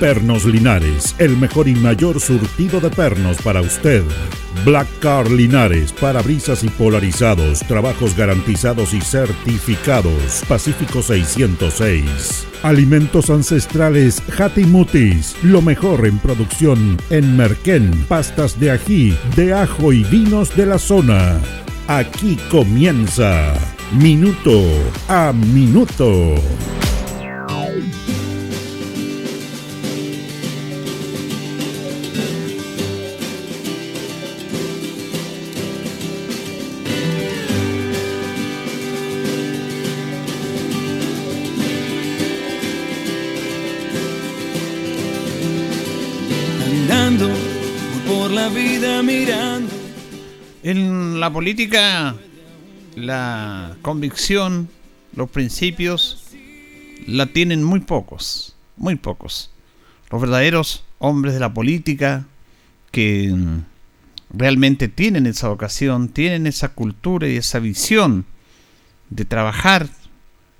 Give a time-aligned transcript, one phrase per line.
[0.00, 4.02] Pernos Linares, el mejor y mayor surtido de pernos para usted.
[4.64, 10.42] Black Car Linares, parabrisas y polarizados, trabajos garantizados y certificados.
[10.48, 12.46] Pacífico 606.
[12.62, 20.02] Alimentos ancestrales Hatimutis, lo mejor en producción en Merquén, pastas de ají, de ajo y
[20.04, 21.40] vinos de la zona.
[21.88, 23.54] Aquí comienza
[23.92, 24.62] Minuto
[25.08, 26.34] a Minuto.
[51.34, 52.14] Política,
[52.94, 54.68] la convicción,
[55.16, 56.28] los principios,
[57.08, 59.50] la tienen muy pocos, muy pocos.
[60.12, 62.24] Los verdaderos hombres de la política
[62.92, 63.34] que
[64.30, 68.26] realmente tienen esa vocación, tienen esa cultura y esa visión
[69.10, 69.88] de trabajar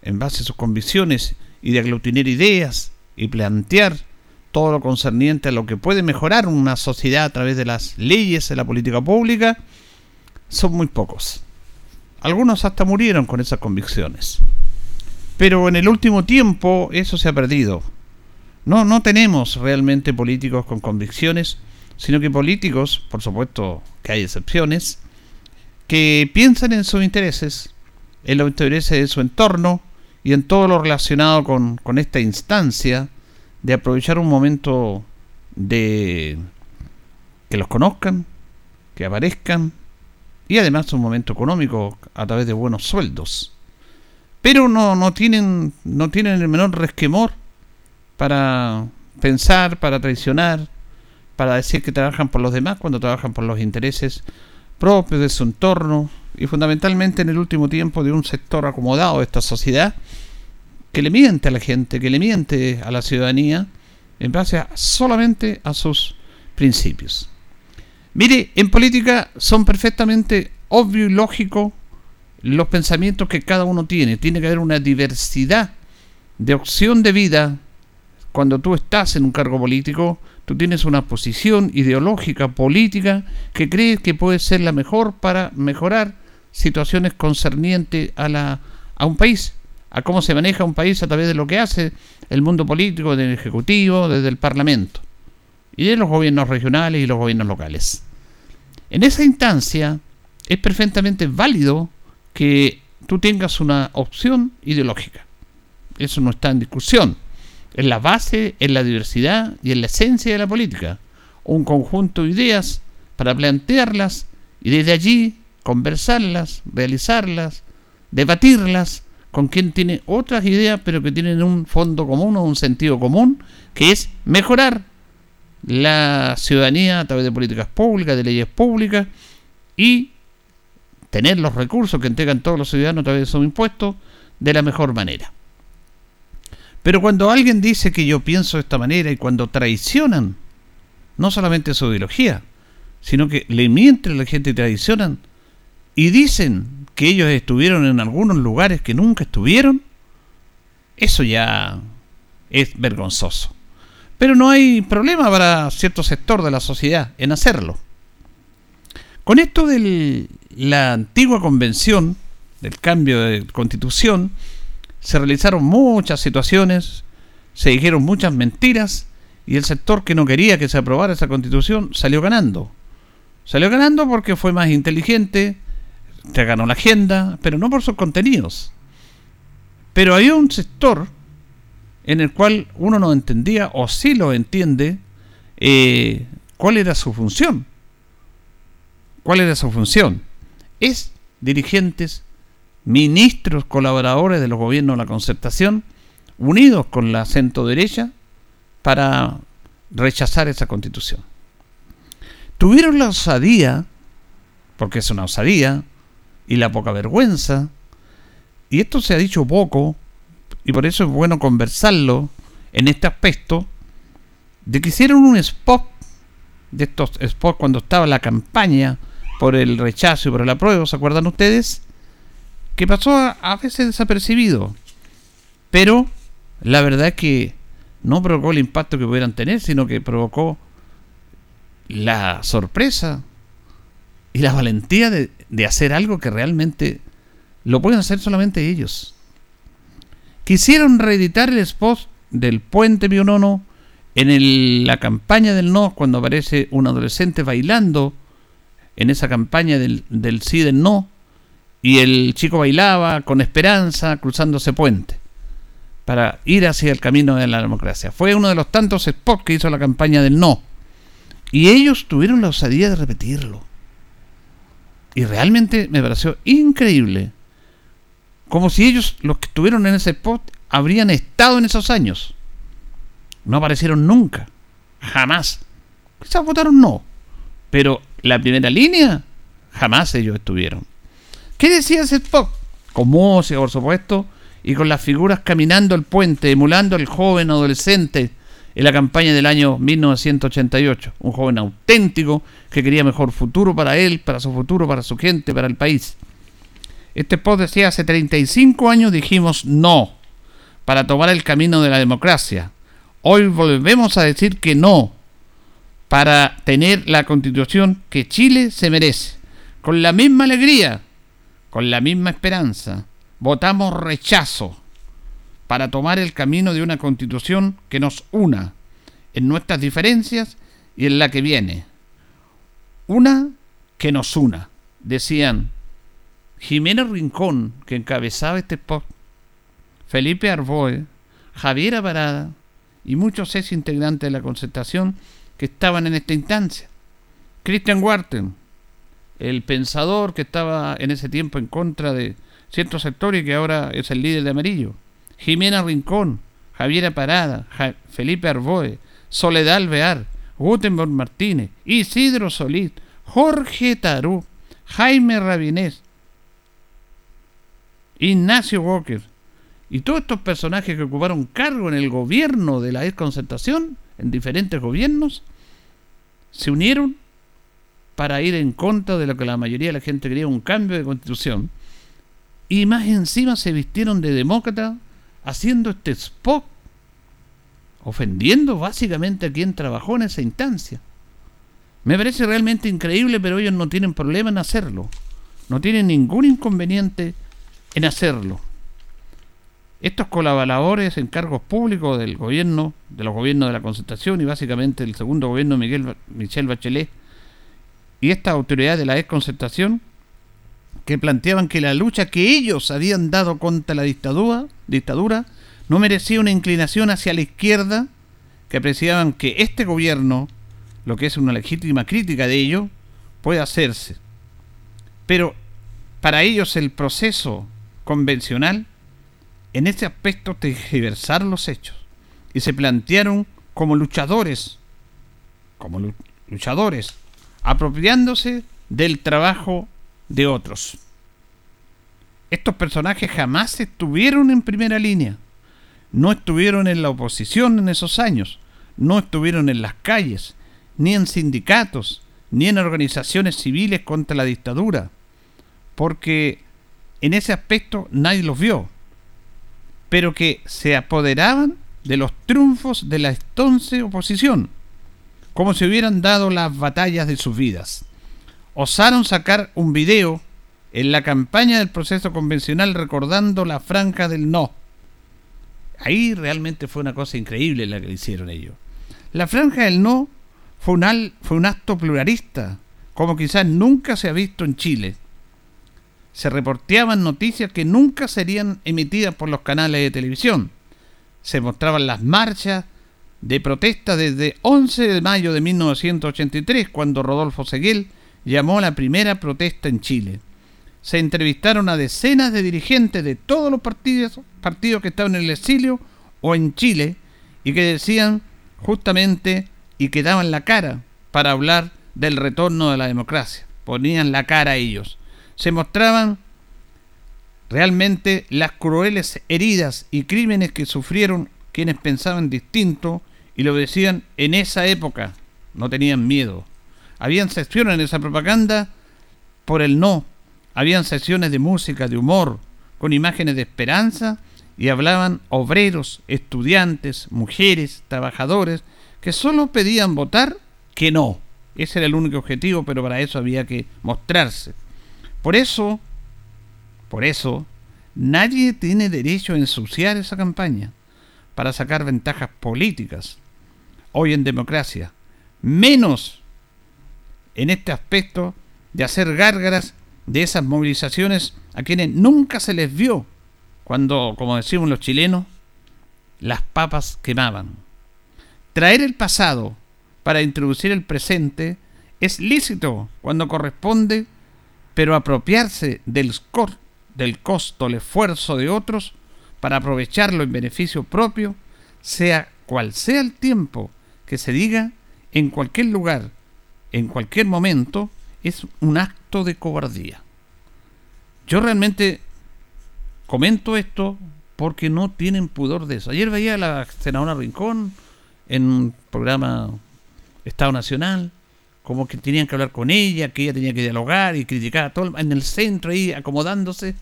[0.02, 3.96] en base a sus convicciones y de aglutinar ideas y plantear
[4.50, 8.48] todo lo concerniente a lo que puede mejorar una sociedad a través de las leyes
[8.48, 9.58] de la política pública,
[10.48, 11.42] son muy pocos.
[12.20, 14.38] Algunos hasta murieron con esas convicciones.
[15.36, 17.82] Pero en el último tiempo eso se ha perdido.
[18.64, 21.58] No, no tenemos realmente políticos con convicciones,
[21.96, 25.00] sino que políticos, por supuesto que hay excepciones,
[25.86, 27.74] que piensan en sus intereses,
[28.24, 29.80] en los intereses de su entorno
[30.22, 33.08] y en todo lo relacionado con, con esta instancia
[33.62, 35.04] de aprovechar un momento
[35.56, 36.38] de
[37.50, 38.24] que los conozcan,
[38.94, 39.72] que aparezcan,
[40.48, 43.52] y además un momento económico a través de buenos sueldos.
[44.42, 47.32] Pero no, no, tienen, no tienen el menor resquemor
[48.16, 48.86] para
[49.20, 50.68] pensar, para traicionar,
[51.36, 54.22] para decir que trabajan por los demás cuando trabajan por los intereses
[54.78, 59.24] propios de su entorno y fundamentalmente en el último tiempo de un sector acomodado de
[59.24, 59.94] esta sociedad
[60.92, 63.66] que le miente a la gente, que le miente a la ciudadanía
[64.20, 66.16] en base solamente a sus
[66.54, 67.28] principios.
[68.14, 71.72] Mire, en política son perfectamente obvio y lógico
[72.42, 74.16] los pensamientos que cada uno tiene.
[74.16, 75.72] Tiene que haber una diversidad
[76.38, 77.58] de opción de vida.
[78.30, 83.98] Cuando tú estás en un cargo político, tú tienes una posición ideológica, política, que crees
[83.98, 86.14] que puede ser la mejor para mejorar
[86.52, 88.60] situaciones concernientes a, la,
[88.94, 89.54] a un país,
[89.90, 91.92] a cómo se maneja un país a través de lo que hace
[92.30, 95.00] el mundo político, del Ejecutivo, desde el Parlamento
[95.76, 98.02] y de los gobiernos regionales y los gobiernos locales.
[98.90, 99.98] En esa instancia
[100.48, 101.88] es perfectamente válido
[102.32, 105.24] que tú tengas una opción ideológica.
[105.98, 107.16] Eso no está en discusión.
[107.74, 110.98] Es la base, en la diversidad y en la esencia de la política.
[111.44, 112.82] Un conjunto de ideas
[113.16, 114.26] para plantearlas
[114.62, 117.62] y desde allí conversarlas, realizarlas,
[118.10, 123.00] debatirlas con quien tiene otras ideas pero que tienen un fondo común o un sentido
[123.00, 123.42] común,
[123.74, 124.82] que es mejorar
[125.66, 129.06] la ciudadanía a través de políticas públicas, de leyes públicas
[129.76, 130.10] y
[131.10, 133.94] tener los recursos que entregan todos los ciudadanos a través de sus impuestos
[134.40, 135.32] de la mejor manera.
[136.82, 140.36] Pero cuando alguien dice que yo pienso de esta manera y cuando traicionan
[141.16, 142.42] no solamente su ideología,
[143.00, 145.18] sino que le mienten a la gente y traicionan
[145.94, 149.82] y dicen que ellos estuvieron en algunos lugares que nunca estuvieron,
[150.96, 151.80] eso ya
[152.50, 153.53] es vergonzoso.
[154.24, 157.76] Pero no hay problema para cierto sector de la sociedad en hacerlo.
[159.22, 162.16] Con esto de la antigua convención,
[162.62, 164.30] del cambio de constitución,
[165.00, 167.04] se realizaron muchas situaciones,
[167.52, 169.08] se dijeron muchas mentiras
[169.46, 172.72] y el sector que no quería que se aprobara esa constitución salió ganando.
[173.44, 175.58] Salió ganando porque fue más inteligente,
[176.32, 178.72] se ganó la agenda, pero no por sus contenidos.
[179.92, 181.08] Pero hay un sector
[182.04, 184.98] en el cual uno no entendía, o sí lo entiende,
[185.56, 187.66] eh, cuál era su función.
[189.22, 190.22] ¿Cuál era su función?
[190.80, 192.24] Es dirigentes,
[192.84, 195.82] ministros, colaboradores de los gobiernos de la concertación,
[196.36, 198.10] unidos con la centro derecha
[198.82, 199.38] para
[199.90, 201.22] rechazar esa constitución.
[202.58, 203.84] tuvieron la osadía,
[204.76, 205.84] porque es una osadía,
[206.46, 207.68] y la poca vergüenza,
[208.68, 209.96] y esto se ha dicho poco,
[210.64, 212.30] y por eso es bueno conversarlo
[212.72, 213.66] en este aspecto,
[214.64, 215.84] de que hicieron un spot,
[216.70, 218.98] de estos spots cuando estaba la campaña
[219.38, 221.82] por el rechazo y por el apruebo, ¿se acuerdan ustedes?
[222.76, 224.74] Que pasó a, veces desapercibido,
[225.70, 226.06] pero
[226.62, 227.54] la verdad es que
[228.02, 230.58] no provocó el impacto que pudieran tener, sino que provocó
[231.88, 233.22] la sorpresa
[234.32, 235.30] y la valentía de,
[235.66, 237.00] hacer algo que realmente
[237.64, 239.13] lo pueden hacer solamente ellos.
[240.44, 243.62] Quisieron reeditar el spot del puente Pionono
[244.14, 248.12] en la campaña del no, cuando aparece un adolescente bailando
[248.96, 251.08] en esa campaña del, del sí del no,
[251.82, 255.18] y el chico bailaba con esperanza cruzando ese puente
[256.04, 258.12] para ir hacia el camino de la democracia.
[258.12, 260.62] Fue uno de los tantos spots que hizo la campaña del no.
[261.50, 263.62] Y ellos tuvieron la osadía de repetirlo.
[265.14, 267.32] Y realmente me pareció increíble.
[268.54, 272.34] Como si ellos, los que estuvieron en ese spot, habrían estado en esos años.
[273.44, 274.46] No aparecieron nunca.
[275.00, 275.58] Jamás.
[276.22, 277.02] Quizás votaron no.
[277.70, 279.24] Pero la primera línea,
[279.72, 280.84] jamás ellos estuvieron.
[281.58, 282.48] ¿Qué decía ese spot?
[282.92, 284.24] Con música, por supuesto,
[284.62, 288.30] y con las figuras caminando el puente, emulando al joven adolescente
[288.76, 291.12] en la campaña del año 1988.
[291.18, 295.52] Un joven auténtico que quería mejor futuro para él, para su futuro, para su gente,
[295.52, 296.16] para el país.
[297.14, 300.12] Este post decía, hace 35 años dijimos no
[300.84, 302.72] para tomar el camino de la democracia.
[303.22, 305.12] Hoy volvemos a decir que no
[306.08, 309.38] para tener la constitución que Chile se merece.
[309.80, 311.02] Con la misma alegría,
[311.70, 313.06] con la misma esperanza
[313.38, 314.76] votamos rechazo
[315.66, 318.74] para tomar el camino de una constitución que nos una
[319.32, 320.56] en nuestras diferencias
[320.96, 321.84] y en la que viene.
[323.06, 323.48] Una
[323.98, 324.68] que nos una,
[325.00, 325.70] decían
[326.58, 329.06] Jimena Rincón, que encabezaba este post,
[330.06, 331.04] Felipe Arboe,
[331.54, 332.50] Javier Parada
[333.04, 335.16] y muchos ex integrantes de la concertación
[335.56, 336.88] que estaban en esta instancia.
[337.62, 338.54] Christian Warten,
[339.38, 342.36] el pensador que estaba en ese tiempo en contra de
[342.70, 344.94] cierto sector y que ahora es el líder de Amarillo.
[345.38, 346.40] Jimena Rincón,
[346.72, 347.66] Javiera Parada,
[348.08, 348.98] Felipe Arboe,
[349.28, 350.26] Soledad Alvear,
[350.58, 352.92] Gutenberg Martínez, Isidro Solís,
[353.24, 354.44] Jorge Tarú,
[354.86, 356.02] Jaime Rabinés,
[358.18, 359.22] Ignacio Walker
[359.90, 364.80] y todos estos personajes que ocuparon cargo en el gobierno de la desconcertación, en diferentes
[364.80, 365.42] gobiernos,
[366.50, 367.16] se unieron
[368.14, 370.96] para ir en contra de lo que la mayoría de la gente quería, un cambio
[370.96, 371.70] de constitución
[372.68, 374.96] y más encima se vistieron de demócrata
[375.44, 376.64] haciendo este spot,
[378.02, 381.00] ofendiendo básicamente a quien trabajó en esa instancia.
[382.04, 385.08] Me parece realmente increíble, pero ellos no tienen problema en hacerlo.
[385.68, 387.34] No tienen ningún inconveniente
[387.94, 388.60] en hacerlo.
[390.00, 395.04] Estos colaboradores en cargos públicos del gobierno, de los gobiernos de la concentración y básicamente
[395.04, 397.08] del segundo gobierno Miguel, Michel Bachelet
[398.20, 400.00] y esta autoridad de la desconcertación
[401.04, 405.46] que planteaban que la lucha que ellos habían dado contra la dictadura, dictadura
[405.88, 408.06] no merecía una inclinación hacia la izquierda,
[408.68, 410.48] que apreciaban que este gobierno,
[411.04, 412.88] lo que es una legítima crítica de ello,
[413.42, 414.16] puede hacerse.
[415.26, 415.54] Pero
[416.20, 417.66] para ellos el proceso
[418.04, 418.86] convencional,
[419.72, 421.96] en este aspecto, tergiversar los hechos.
[422.52, 424.78] Y se plantearon como luchadores,
[425.78, 426.14] como
[426.48, 427.14] luchadores,
[427.62, 429.88] apropiándose del trabajo
[430.28, 430.98] de otros.
[432.50, 435.36] Estos personajes jamás estuvieron en primera línea,
[436.12, 438.60] no estuvieron en la oposición en esos años,
[438.96, 440.54] no estuvieron en las calles,
[440.96, 445.10] ni en sindicatos, ni en organizaciones civiles contra la dictadura,
[445.96, 446.63] porque
[447.26, 448.88] en ese aspecto nadie los vio,
[450.08, 454.68] pero que se apoderaban de los triunfos de la entonces oposición,
[455.52, 458.04] como si hubieran dado las batallas de sus vidas
[458.74, 460.40] osaron sacar un video
[460.92, 464.72] en la campaña del proceso convencional recordando la franja del no.
[465.98, 468.74] Ahí realmente fue una cosa increíble la que hicieron ellos.
[469.32, 470.28] La franja del no
[470.80, 472.78] fue un, fue un acto pluralista,
[473.14, 475.16] como quizás nunca se ha visto en Chile.
[476.34, 480.72] Se reporteaban noticias que nunca serían emitidas por los canales de televisión.
[481.42, 482.84] Se mostraban las marchas
[483.40, 488.08] de protesta desde 11 de mayo de 1983, cuando Rodolfo Seguel
[488.44, 490.40] llamó la primera protesta en Chile.
[491.02, 495.50] Se entrevistaron a decenas de dirigentes de todos los partidos, partidos que estaban en el
[495.50, 496.00] exilio
[496.40, 497.14] o en Chile
[497.62, 498.42] y que decían
[498.78, 503.66] justamente y que daban la cara para hablar del retorno de la democracia.
[503.84, 505.18] Ponían la cara a ellos.
[505.56, 506.38] Se mostraban
[507.70, 513.22] realmente las crueles heridas y crímenes que sufrieron quienes pensaban distinto
[513.56, 515.32] y lo decían en esa época.
[515.74, 516.64] No tenían miedo.
[517.18, 518.90] Habían sesiones en esa propaganda
[519.64, 520.24] por el no.
[520.74, 522.58] Habían sesiones de música, de humor,
[522.98, 524.38] con imágenes de esperanza
[524.76, 528.82] y hablaban obreros, estudiantes, mujeres, trabajadores,
[529.20, 530.56] que solo pedían votar
[530.94, 531.38] que no.
[531.76, 534.74] Ese era el único objetivo, pero para eso había que mostrarse.
[535.44, 536.00] Por eso,
[537.10, 537.66] por eso,
[538.14, 540.90] nadie tiene derecho a ensuciar esa campaña
[541.54, 543.36] para sacar ventajas políticas.
[544.12, 545.12] Hoy en democracia,
[545.60, 546.40] menos
[547.54, 548.54] en este aspecto
[548.94, 549.92] de hacer gárgaras
[550.24, 553.26] de esas movilizaciones a quienes nunca se les vio
[553.84, 555.44] cuando, como decimos los chilenos,
[556.40, 557.76] las papas quemaban.
[558.72, 559.76] Traer el pasado
[560.22, 561.76] para introducir el presente
[562.20, 564.24] es lícito cuando corresponde,
[564.94, 566.32] pero apropiarse del,
[567.14, 569.12] del costo, el esfuerzo de otros
[569.60, 571.54] para aprovecharlo en beneficio propio,
[572.00, 573.90] sea cual sea el tiempo
[574.26, 574.92] que se diga,
[575.32, 576.30] en cualquier lugar,
[576.92, 578.10] en cualquier momento,
[578.42, 580.22] es un acto de cobardía.
[581.46, 582.20] Yo realmente
[583.26, 584.18] comento esto
[584.56, 586.10] porque no tienen pudor de eso.
[586.10, 587.92] Ayer veía la senadora Rincón
[588.48, 589.70] en un programa
[590.44, 591.32] Estado Nacional,
[591.84, 594.90] como que tenían que hablar con ella, que ella tenía que dialogar y criticar a
[594.90, 596.94] todo en el centro ahí acomodándose.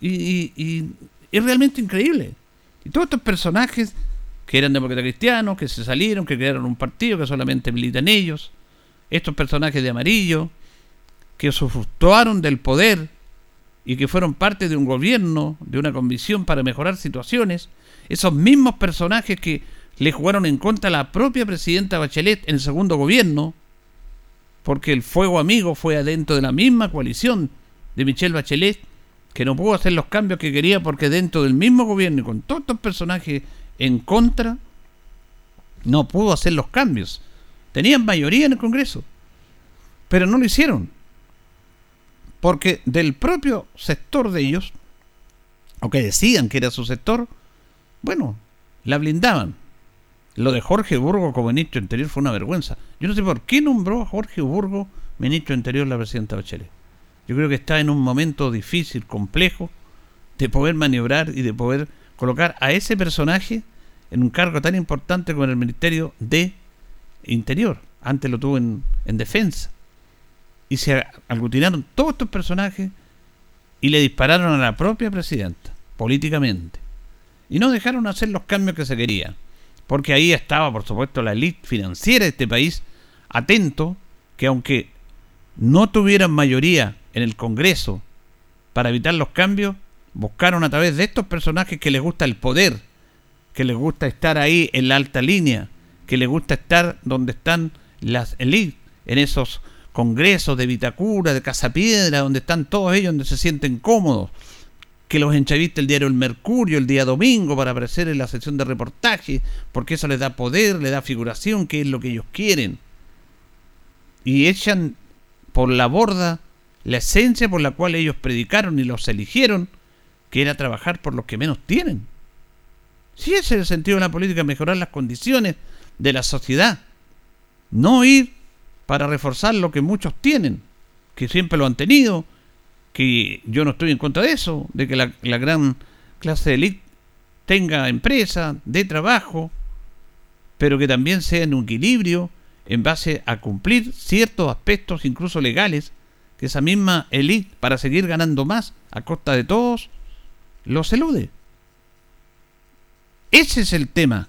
[0.00, 0.86] Y,
[1.30, 2.32] es realmente increíble.
[2.82, 3.94] Y todos estos personajes
[4.46, 8.50] que eran demócratas cristianos, que se salieron, que crearon un partido que solamente militan ellos,
[9.10, 10.48] estos personajes de amarillo,
[11.36, 11.66] que se
[12.36, 13.10] del poder
[13.84, 17.68] y que fueron parte de un gobierno, de una convicción para mejorar situaciones,
[18.08, 19.62] esos mismos personajes que
[19.98, 23.54] le jugaron en contra a la propia presidenta Bachelet en el segundo gobierno,
[24.62, 27.50] porque el fuego amigo fue adentro de la misma coalición
[27.96, 28.78] de Michelle Bachelet,
[29.32, 32.42] que no pudo hacer los cambios que quería porque dentro del mismo gobierno y con
[32.42, 33.42] todos estos personajes
[33.78, 34.58] en contra,
[35.84, 37.22] no pudo hacer los cambios.
[37.72, 39.04] Tenían mayoría en el Congreso,
[40.08, 40.90] pero no lo hicieron.
[42.40, 44.72] Porque del propio sector de ellos,
[45.80, 47.28] o que decían que era su sector,
[48.02, 48.36] bueno,
[48.84, 49.54] la blindaban.
[50.36, 52.78] Lo de Jorge Burgo como ministro interior fue una vergüenza.
[53.00, 56.70] Yo no sé por qué nombró a Jorge Burgo ministro interior la presidenta Bachelet.
[57.28, 59.70] Yo creo que está en un momento difícil, complejo,
[60.38, 63.62] de poder maniobrar y de poder colocar a ese personaje
[64.10, 66.54] en un cargo tan importante como el Ministerio de
[67.24, 67.78] Interior.
[68.02, 69.70] Antes lo tuvo en, en defensa
[70.68, 72.90] y se aglutinaron todos estos personajes
[73.80, 76.80] y le dispararon a la propia presidenta, políticamente.
[77.48, 79.36] Y no dejaron hacer los cambios que se querían.
[79.90, 82.84] Porque ahí estaba, por supuesto, la élite financiera de este país,
[83.28, 83.96] atento
[84.36, 84.88] que aunque
[85.56, 88.00] no tuvieran mayoría en el Congreso
[88.72, 89.74] para evitar los cambios,
[90.14, 92.80] buscaron a través de estos personajes que les gusta el poder,
[93.52, 95.68] que les gusta estar ahí en la alta línea,
[96.06, 102.20] que les gusta estar donde están las élites, en esos congresos de Vitacura, de Casapiedra,
[102.20, 104.30] donde están todos ellos, donde se sienten cómodos,
[105.10, 108.56] que los enchaviste el diario El Mercurio el día domingo para aparecer en la sección
[108.56, 112.26] de reportaje, porque eso les da poder, les da figuración, que es lo que ellos
[112.30, 112.78] quieren.
[114.22, 114.94] Y echan
[115.52, 116.38] por la borda
[116.84, 119.68] la esencia por la cual ellos predicaron y los eligieron,
[120.30, 122.06] que era trabajar por los que menos tienen.
[123.16, 125.56] Si ese es el sentido de la política, mejorar las condiciones
[125.98, 126.78] de la sociedad,
[127.72, 128.32] no ir
[128.86, 130.62] para reforzar lo que muchos tienen,
[131.16, 132.24] que siempre lo han tenido,
[132.92, 135.76] que yo no estoy en contra de eso, de que la, gran
[136.18, 136.80] clase de élite
[137.46, 139.50] tenga empresa, de trabajo,
[140.58, 142.30] pero que también sea en un equilibrio
[142.66, 145.92] en base a cumplir ciertos aspectos, incluso legales,
[146.36, 149.90] que esa misma élite, para seguir ganando más a costa de todos,
[150.64, 151.30] los elude.
[153.30, 154.28] Ese es el tema,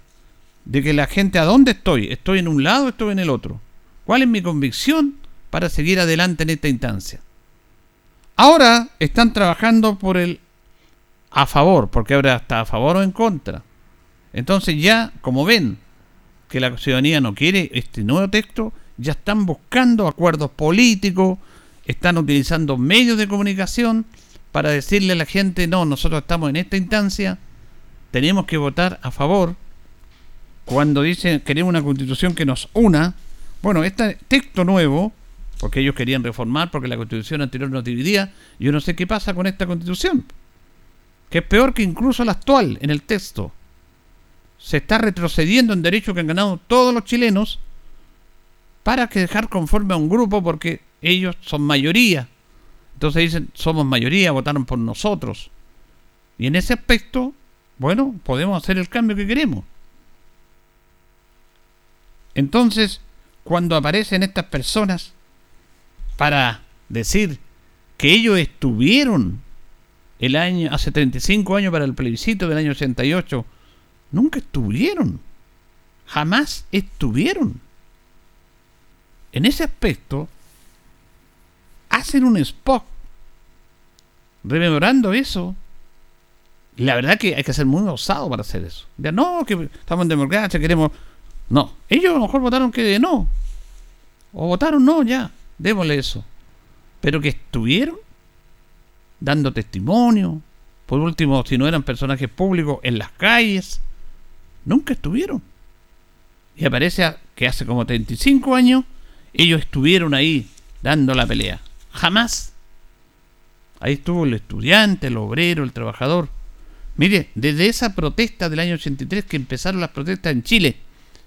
[0.66, 2.08] de que la gente, ¿a dónde estoy?
[2.08, 3.60] ¿Estoy en un lado estoy en el otro?
[4.06, 5.16] ¿Cuál es mi convicción
[5.50, 7.20] para seguir adelante en esta instancia?
[8.44, 10.40] Ahora están trabajando por el
[11.30, 13.62] a favor, porque ahora está a favor o en contra.
[14.34, 15.78] Entonces ya, como ven
[16.50, 21.38] que la ciudadanía no quiere este nuevo texto, ya están buscando acuerdos políticos,
[21.86, 24.08] están utilizando medios de comunicación
[24.52, 27.38] para decirle a la gente, no, nosotros estamos en esta instancia,
[28.10, 29.56] tenemos que votar a favor.
[30.66, 33.14] Cuando dicen queremos una constitución que nos una,
[33.62, 35.14] bueno, este texto nuevo,
[35.62, 39.36] porque ellos querían reformar, porque la constitución anterior nos dividía, yo no sé qué pasa
[39.36, 40.26] con esta constitución,
[41.30, 43.52] que es peor que incluso la actual en el texto.
[44.58, 47.60] Se está retrocediendo en derechos que han ganado todos los chilenos
[48.82, 52.28] para que dejar conforme a un grupo porque ellos son mayoría.
[52.96, 55.52] Entonces dicen, somos mayoría, votaron por nosotros.
[56.40, 57.36] Y en ese aspecto,
[57.78, 59.64] bueno, podemos hacer el cambio que queremos.
[62.34, 63.00] Entonces,
[63.44, 65.14] cuando aparecen estas personas
[66.22, 67.40] para decir
[67.98, 69.42] que ellos estuvieron
[70.20, 73.44] el año hace 35 años para el plebiscito del año 88,
[74.12, 75.20] nunca estuvieron.
[76.06, 77.60] Jamás estuvieron.
[79.32, 80.30] En ese aspecto,
[81.90, 82.84] hacen un spot
[84.44, 85.56] rememorando eso.
[86.78, 88.86] la verdad que hay que ser muy osado para hacer eso.
[88.96, 90.92] Ya no, que estamos en democracia, queremos.
[91.50, 93.28] No, ellos a lo mejor votaron que no.
[94.34, 96.26] O votaron no, ya, démosle eso.
[97.00, 97.98] Pero que estuvieron
[99.20, 100.42] dando testimonio.
[100.86, 103.80] Por último, si no eran personajes públicos, en las calles.
[104.66, 105.42] Nunca estuvieron.
[106.58, 108.84] Y aparece que hace como 35 años
[109.34, 110.50] ellos estuvieron ahí
[110.82, 111.62] dando la pelea.
[111.92, 112.54] Jamás.
[113.80, 116.30] Ahí estuvo el estudiante, el obrero, el trabajador.
[116.98, 120.78] Mire, desde esa protesta del año 83 que empezaron las protestas en Chile,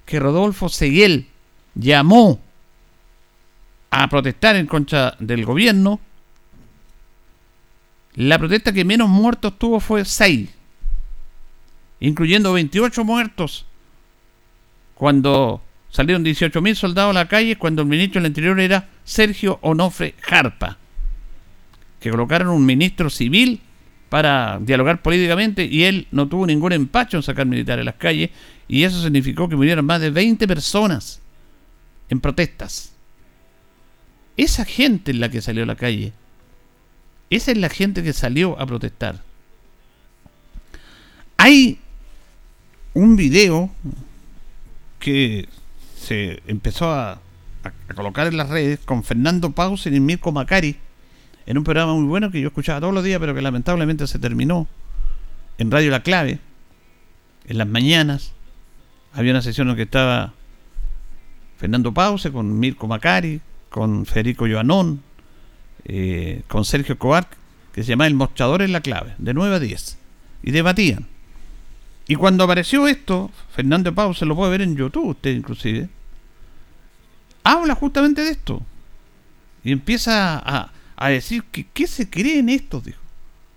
[0.04, 1.26] que Rodolfo Seguel
[1.74, 2.40] llamó
[4.02, 6.00] a protestar en contra del gobierno,
[8.16, 10.50] la protesta que menos muertos tuvo fue 6,
[12.00, 13.66] incluyendo 28 muertos
[14.94, 20.14] cuando salieron 18.000 soldados a la calle, cuando el ministro del Interior era Sergio Onofre
[20.20, 20.76] Jarpa,
[22.00, 23.60] que colocaron un ministro civil
[24.08, 28.30] para dialogar políticamente y él no tuvo ningún empacho en sacar militares a las calles
[28.66, 31.20] y eso significó que murieron más de 20 personas
[32.08, 32.93] en protestas.
[34.36, 36.12] Esa gente es la que salió a la calle.
[37.30, 39.22] Esa es la gente que salió a protestar.
[41.36, 41.78] Hay
[42.94, 43.70] un video
[44.98, 45.48] que
[45.98, 47.20] se empezó a,
[47.94, 50.76] colocar en las redes con Fernando Paus y Mirko Macari
[51.46, 54.18] en un programa muy bueno que yo escuchaba todos los días, pero que lamentablemente se
[54.18, 54.66] terminó
[55.58, 56.40] en Radio La Clave,
[57.46, 58.32] en las mañanas.
[59.12, 60.32] Había una sesión en que estaba
[61.58, 63.40] Fernando Pause con Mirko Macari,
[63.74, 65.02] con Federico Joanón,
[65.84, 67.26] eh, con Sergio Cobar,
[67.72, 69.98] que se llama El Mostrador en la Clave, de 9 a 10.
[70.44, 71.08] Y debatían.
[72.06, 75.88] Y cuando apareció esto, Fernando Pau se lo puede ver en YouTube, usted inclusive,
[77.42, 78.62] habla justamente de esto.
[79.64, 83.00] Y empieza a, a decir que qué se cree en esto, dijo.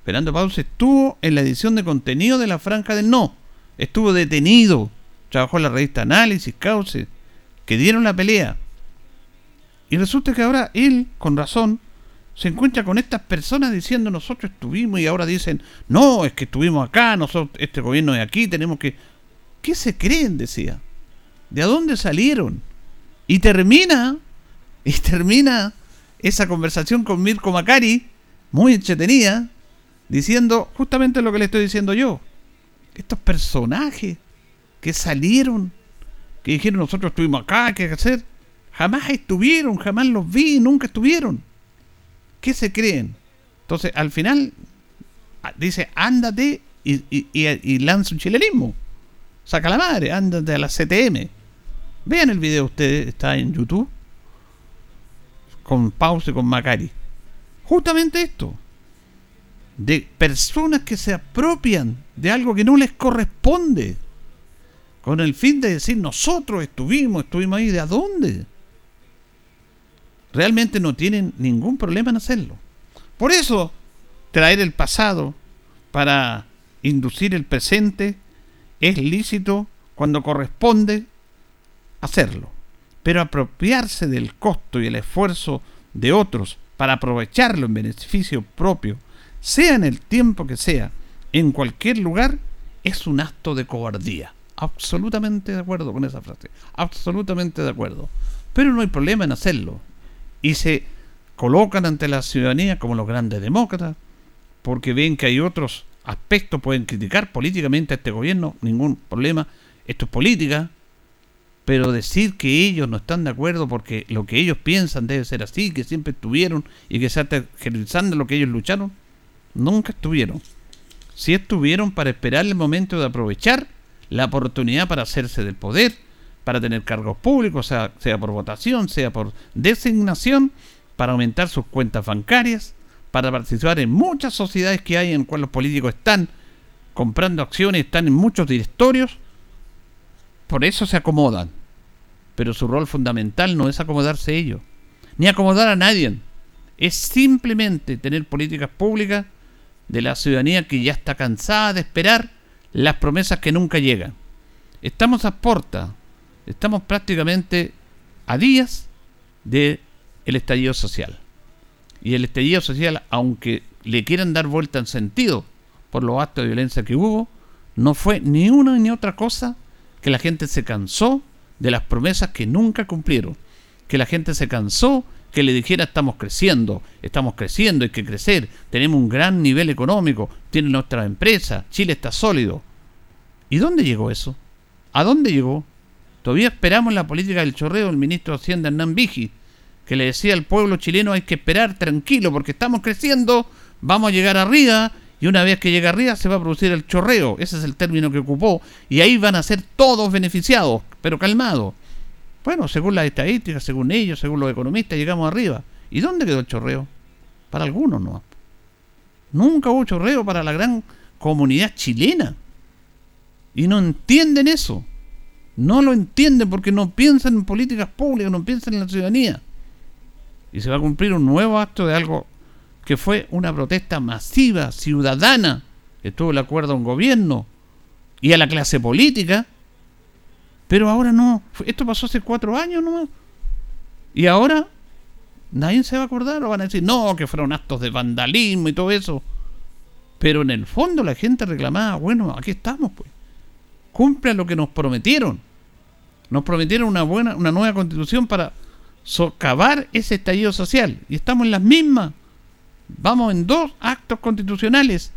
[0.04, 3.36] Fernando Pause estuvo en la edición de contenido de la Franja del No.
[3.78, 4.90] Estuvo detenido.
[5.30, 7.06] Trabajó en la revista Análisis, Cauce,
[7.68, 8.58] que dieron la pelea.
[9.90, 11.80] Y resulta que ahora él, con razón,
[12.36, 16.88] se encuentra con estas personas diciendo nosotros estuvimos y ahora dicen, no, es que estuvimos
[16.88, 18.96] acá, nosotros, este gobierno de aquí, tenemos que...
[19.62, 20.38] ¿Qué se creen?
[20.38, 20.80] decía.
[21.50, 22.62] ¿De dónde salieron?
[23.26, 24.18] Y termina,
[24.84, 25.74] y termina
[26.20, 28.08] esa conversación con Mirko Macari,
[28.52, 29.50] muy entretenida,
[30.10, 32.20] diciendo justamente lo que le estoy diciendo yo.
[32.94, 34.18] Estos personajes
[34.80, 35.72] que salieron,
[36.44, 38.24] que dijeron nosotros estuvimos acá, ¿qué hay que hacer?
[38.78, 41.42] Jamás estuvieron, jamás los vi, nunca estuvieron.
[42.40, 43.16] ¿Qué se creen?
[43.62, 44.54] Entonces, al final,
[45.58, 48.76] dice, ándate y, y, lanza un chilenismo.
[49.44, 51.28] Saca la madre, ándate a la CTM.
[52.06, 53.90] Vean el video ustedes, está en YouTube
[55.64, 56.90] con Pause, con Macari.
[57.64, 58.54] Justamente esto.
[59.76, 63.98] De personas que se apropian de algo que no les corresponde.
[65.02, 67.70] Con el fin de decir, nosotros estuvimos, estuvimos ahí.
[67.70, 68.46] ¿De dónde?
[70.34, 72.56] Realmente no tienen ningún problema en hacerlo.
[73.18, 73.72] Por eso,
[74.32, 75.34] traer el pasado
[75.92, 76.46] para
[76.82, 78.18] inducir el presente
[78.80, 81.06] es lícito cuando corresponde
[82.02, 82.52] hacerlo
[83.08, 85.62] pero apropiarse del costo y el esfuerzo
[85.94, 88.98] de otros para aprovecharlo en beneficio propio,
[89.40, 90.92] sea en el tiempo que sea,
[91.32, 92.38] en cualquier lugar,
[92.84, 94.34] es un acto de cobardía.
[94.58, 96.52] Absolutamente de acuerdo con esa frase.
[96.74, 98.10] Absolutamente de acuerdo.
[98.52, 99.80] Pero no hay problema en hacerlo.
[100.42, 100.84] Y se
[101.36, 103.96] colocan ante la ciudadanía como los grandes demócratas,
[104.62, 109.48] porque ven que hay otros aspectos, pueden criticar políticamente a este gobierno, ningún problema.
[109.86, 110.70] Esto es política,
[111.66, 115.44] pero decir que ellos no están de acuerdo porque lo que ellos piensan debe ser
[115.44, 117.26] así, que siempre estuvieron y que se
[117.58, 118.92] generalizando lo que ellos lucharon,
[119.54, 120.42] nunca estuvieron.
[121.14, 123.68] Sí estuvieron para esperar el momento de aprovechar
[124.10, 125.96] la oportunidad para hacerse del poder,
[126.48, 130.54] para tener cargos públicos, sea, por votación, sea por designación,
[130.96, 132.74] para aumentar sus cuentas bancarias,
[133.12, 136.30] para participar en muchas sociedades que hay en cuales los políticos están
[136.94, 139.18] comprando acciones, están en muchos directorios,
[140.48, 141.50] por eso se acomodan
[142.38, 144.62] pero su rol fundamental no es acomodarse ellos,
[145.18, 146.20] ni acomodar a nadie.
[146.78, 149.26] Es simplemente tener políticas públicas
[149.90, 152.30] de la ciudadanía que ya está cansada de esperar
[152.72, 154.14] las promesas que nunca llegan.
[154.84, 155.96] Estamos a porta,
[156.48, 157.72] estamos prácticamente
[158.26, 158.88] a días
[159.44, 159.80] del
[160.26, 161.20] el estallido social.
[162.02, 165.46] Y el estallido social, aunque le quieran dar vuelta en sentido
[165.92, 167.28] por los actos de violencia que hubo,
[167.76, 169.56] no fue ni una ni otra cosa
[170.02, 171.22] que la gente se cansó
[171.60, 173.38] de las promesas que nunca cumplieron.
[173.88, 178.50] Que la gente se cansó que le dijera estamos creciendo, estamos creciendo, hay que crecer,
[178.70, 182.62] tenemos un gran nivel económico, tiene nuestra empresa, Chile está sólido.
[183.50, 184.36] ¿Y dónde llegó eso?
[184.94, 185.64] ¿A dónde llegó?
[186.28, 189.32] Todavía esperamos la política del chorreo del ministro de Hacienda Hernán Vigi,
[189.86, 194.12] que le decía al pueblo chileno hay que esperar tranquilo porque estamos creciendo, vamos a
[194.12, 197.58] llegar arriba y una vez que llega arriba se va a producir el chorreo, ese
[197.58, 201.74] es el término que ocupó, y ahí van a ser todos beneficiados, pero calmados.
[202.44, 205.64] Bueno, según las estadísticas, según ellos, según los economistas, llegamos arriba.
[205.90, 206.90] ¿Y dónde quedó el chorreo?
[207.50, 208.22] Para algunos no.
[209.32, 210.84] Nunca hubo chorreo para la gran
[211.20, 212.36] comunidad chilena.
[213.56, 214.84] Y no entienden eso.
[215.58, 219.42] No lo entienden porque no piensan en políticas públicas, no piensan en la ciudadanía.
[220.54, 222.28] Y se va a cumplir un nuevo acto de algo
[222.86, 225.64] que fue una protesta masiva, ciudadana,
[226.02, 227.48] que tuvo el acuerdo a un gobierno
[228.22, 229.48] y a la clase política,
[230.68, 231.42] pero ahora no.
[231.66, 233.10] Esto pasó hace cuatro años nomás.
[234.14, 234.68] Y ahora
[235.52, 238.70] nadie se va a acordar o van a decir, no, que fueron actos de vandalismo
[238.70, 239.24] y todo eso.
[240.20, 243.10] Pero en el fondo la gente reclamaba, bueno, aquí estamos, pues.
[243.92, 245.47] Cumple lo que nos prometieron.
[246.30, 248.54] Nos prometieron una buena, una nueva constitución para
[249.04, 251.00] socavar ese estallido social.
[251.08, 252.12] Y estamos en las mismas.
[252.90, 255.12] Vamos en dos actos constitucionales.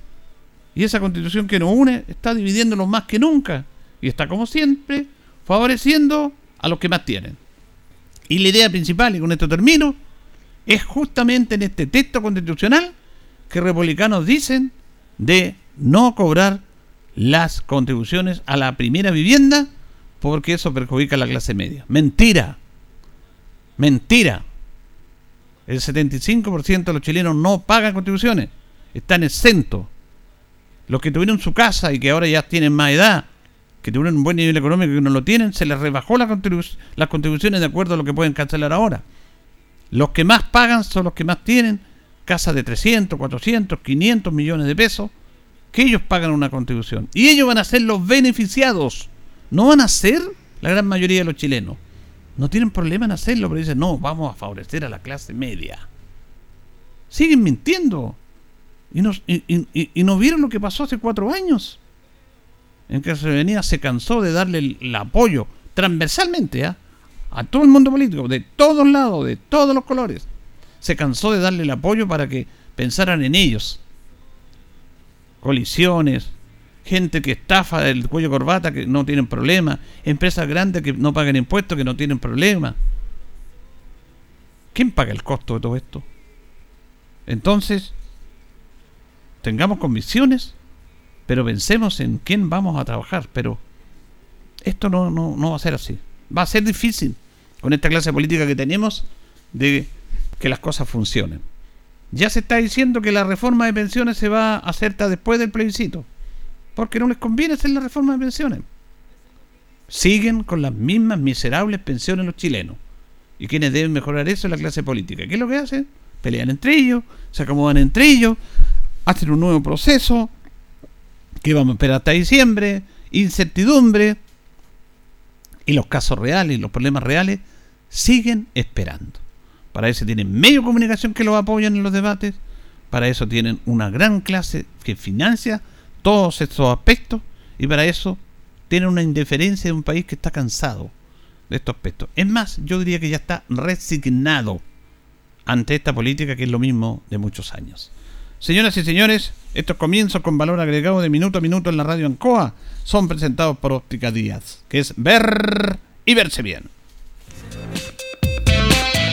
[0.75, 3.65] Y esa constitución que nos une está dividiéndonos más que nunca.
[4.01, 5.07] Y está como siempre
[5.45, 7.37] favoreciendo a los que más tienen.
[8.29, 9.97] Y la idea principal, y con esto termino,
[10.67, 12.93] es justamente en este texto constitucional
[13.49, 14.71] que republicanos dicen
[15.19, 16.61] de no cobrar
[17.17, 19.67] las contribuciones a la primera vivienda
[20.21, 21.85] porque eso perjudica a la clase media.
[21.89, 22.59] Mentira.
[23.77, 24.45] Mentira.
[25.67, 28.49] El 75% de los chilenos no pagan contribuciones,
[28.93, 29.87] están exentos.
[30.89, 33.27] Los que tuvieron su casa y que ahora ya tienen más edad,
[33.81, 36.29] que tuvieron un buen nivel económico y que no lo tienen, se les rebajó las
[37.09, 39.03] contribuciones de acuerdo a lo que pueden cancelar ahora.
[39.91, 41.81] Los que más pagan son los que más tienen
[42.25, 45.11] casas de 300, 400, 500 millones de pesos,
[45.73, 47.09] que ellos pagan una contribución.
[47.15, 49.09] Y ellos van a ser los beneficiados,
[49.51, 50.23] no van a ser
[50.61, 51.77] la gran mayoría de los chilenos.
[52.37, 55.79] No tienen problema en hacerlo, pero dicen, no, vamos a favorecer a la clase media.
[57.09, 58.17] Siguen mintiendo.
[58.93, 61.79] Y no, y, no vieron lo que pasó hace cuatro años.
[62.89, 66.77] En que venía se cansó de darle el, apoyo transversalmente ¿ah?
[67.31, 70.27] a todo el mundo político, de todos lados, de todos los colores.
[70.81, 73.81] Se cansó de darle el apoyo para que pensaran en ellos.
[75.41, 76.31] Colisiones,
[76.85, 81.37] gente que estafa del cuello corbata que no tienen problema, empresas grandes que no pagan
[81.37, 82.75] impuestos que no tienen problema.
[84.73, 86.03] ¿Quién paga el costo de todo esto?
[87.27, 87.93] Entonces,
[89.43, 90.55] tengamos convicciones,
[91.27, 93.29] pero pensemos en quién vamos a trabajar.
[93.33, 93.59] Pero
[94.65, 95.99] esto no, no, no va a ser así.
[96.37, 97.15] Va a ser difícil
[97.61, 99.05] con esta clase política que tenemos
[99.53, 99.87] de
[100.39, 101.41] que las cosas funcionen.
[102.13, 105.51] Ya se está diciendo que la reforma de pensiones se va a hacer después del
[105.51, 106.05] plebiscito
[106.81, 108.61] porque no les conviene hacer la reforma de pensiones.
[109.87, 112.77] Siguen con las mismas miserables pensiones los chilenos.
[113.39, 115.27] Y quienes deben mejorar eso es la clase política.
[115.27, 115.87] ¿Qué es lo que hacen?
[116.23, 118.39] Pelean entre ellos, se acomodan entre ellos,
[119.05, 120.31] hacen un nuevo proceso,
[121.43, 124.17] que vamos a esperar hasta diciembre, incertidumbre,
[125.67, 127.41] y los casos reales los problemas reales
[127.91, 129.21] siguen esperando.
[129.73, 132.37] Para eso tienen medio de comunicación que los apoyan en los debates,
[132.89, 135.61] para eso tienen una gran clase que financia
[136.03, 137.21] todos estos aspectos
[137.59, 138.19] y para eso
[138.69, 140.91] tiene una indiferencia de un país que está cansado
[141.49, 142.09] de estos aspectos.
[142.17, 144.61] Es más, yo diría que ya está resignado
[145.45, 147.91] ante esta política que es lo mismo de muchos años.
[148.39, 152.07] Señoras y señores, estos comienzos con valor agregado de minuto a minuto en la radio
[152.07, 156.71] Ancoa son presentados por Óptica Díaz, que es ver y verse bien.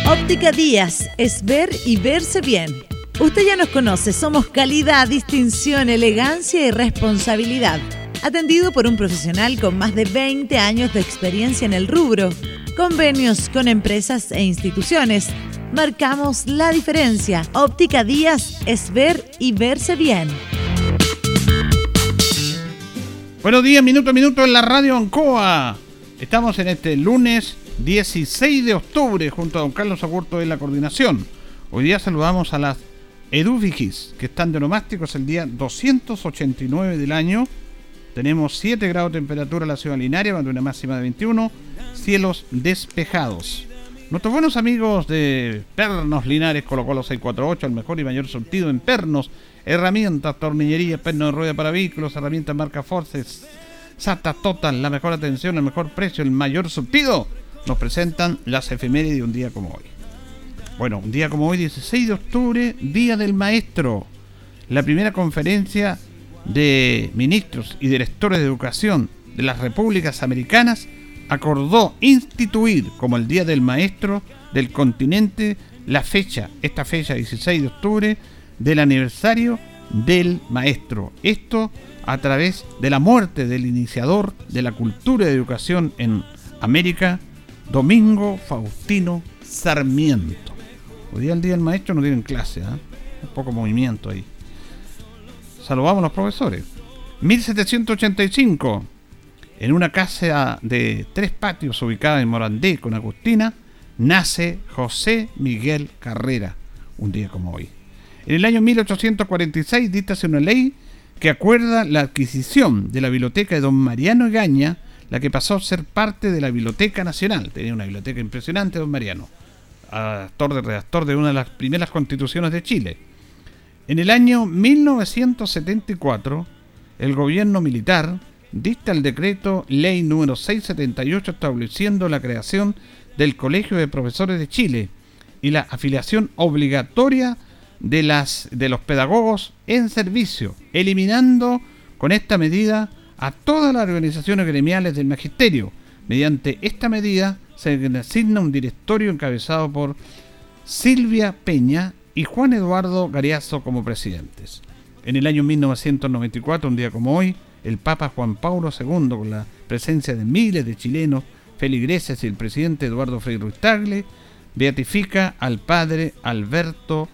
[0.10, 2.74] Óptica Díaz es ver y verse bien
[3.20, 7.80] Usted ya nos conoce, somos calidad, distinción, elegancia y responsabilidad.
[8.22, 12.30] Atendido por un profesional con más de 20 años de experiencia en el rubro,
[12.76, 15.30] convenios con empresas e instituciones.
[15.74, 17.42] Marcamos la diferencia.
[17.54, 20.28] Óptica Díaz es ver y verse bien.
[23.42, 25.76] Buenos días, minuto a minuto en la radio Ancoa.
[26.20, 31.26] Estamos en este lunes 16 de octubre, junto a don Carlos Agurto en la coordinación.
[31.72, 32.78] Hoy día saludamos a las
[33.32, 37.46] Eduvigis, que están de nomásticos el día 289 del año.
[38.14, 41.52] Tenemos 7 grados de temperatura en la ciudad linaria, con una máxima de 21,
[41.94, 43.66] cielos despejados.
[44.10, 48.80] Nuestros buenos amigos de Pernos Linares colocó los 648, el mejor y mayor surtido en
[48.80, 49.30] pernos,
[49.66, 53.46] herramientas, tornillería, perno de rueda para vehículos, herramientas marca Forces,
[53.98, 57.28] Sata Total, la mejor atención, el mejor precio, el mayor surtido.
[57.66, 59.97] Nos presentan las efemérides de un día como hoy.
[60.78, 64.06] Bueno, un día como hoy, 16 de octubre, Día del Maestro.
[64.70, 65.98] La primera conferencia
[66.46, 70.88] de ministros y directores de educación de las repúblicas americanas
[71.30, 74.22] acordó instituir como el Día del Maestro
[74.54, 78.18] del continente la fecha, esta fecha 16 de octubre,
[78.60, 79.58] del aniversario
[79.90, 81.12] del maestro.
[81.24, 81.72] Esto
[82.06, 86.24] a través de la muerte del iniciador de la cultura de educación en
[86.62, 87.20] América,
[87.72, 90.47] Domingo Faustino Sarmiento.
[91.18, 94.24] Hoy día el Día del Maestro no tienen clase, un poco movimiento ahí.
[95.66, 96.64] Saludamos a los profesores.
[97.22, 98.86] 1785
[99.60, 103.56] en una casa de tres patios ubicada en Morandé con Agustina,
[103.98, 106.56] nace José Miguel Carrera,
[107.00, 107.68] un día como hoy.
[108.28, 110.76] En el año 1846 dictase una ley
[111.20, 114.78] que acuerda la adquisición de la biblioteca de don Mariano Egaña,
[115.10, 117.50] la que pasó a ser parte de la Biblioteca Nacional.
[117.52, 119.28] Tenía una biblioteca impresionante, don Mariano,
[119.92, 122.98] actor de redactor de una de las primeras constituciones de Chile.
[123.88, 126.46] En el año 1974,
[127.00, 128.20] el gobierno militar
[128.52, 132.76] dicta el decreto ley número 678 estableciendo la creación
[133.18, 134.90] del Colegio de Profesores de Chile
[135.42, 137.38] y la afiliación obligatoria
[137.80, 141.62] de, las, de los pedagogos en servicio, eliminando
[141.98, 145.72] con esta medida a todas las organizaciones gremiales del magisterio.
[146.08, 149.96] Mediante esta medida se asigna un directorio encabezado por
[150.64, 154.62] Silvia Peña y Juan Eduardo Gariazo como presidentes.
[155.04, 159.46] En el año 1994, un día como hoy, el Papa Juan Pablo II, con la
[159.68, 161.24] presencia de miles de chilenos,
[161.58, 164.06] feligreses y el presidente Eduardo Frei Ruiz Tagle,
[164.54, 167.10] beatifica al padre Alberto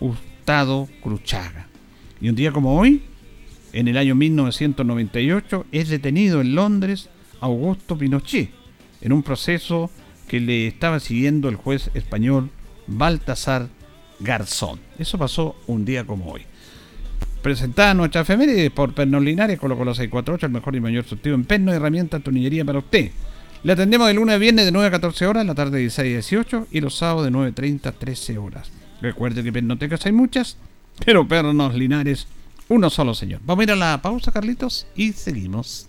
[0.00, 1.68] Hurtado Cruchaga.
[2.20, 3.02] Y un día como hoy,
[3.72, 8.61] en el año 1998, es detenido en Londres Augusto Pinochet,
[9.02, 9.90] en un proceso
[10.28, 12.50] que le estaba siguiendo el juez español
[12.86, 13.68] Baltasar
[14.20, 14.80] Garzón.
[14.98, 16.42] Eso pasó un día como hoy.
[17.42, 21.44] Presentada nuestra efeméride por Pernos Linares, colocó los 648, el mejor y mayor surtido en
[21.44, 23.10] perno herramientas tornillería para usted.
[23.64, 25.98] Le atendemos de lunes a viernes de 9 a 14 horas, la tarde de 16
[25.98, 28.70] a 18 y los sábados de 9.30 a 13 horas.
[29.00, 30.56] Recuerde que pernotecas hay muchas,
[31.04, 32.26] pero pernos Linares,
[32.68, 33.40] uno solo señor.
[33.44, 35.88] Vamos a ir a la pausa, Carlitos, y seguimos.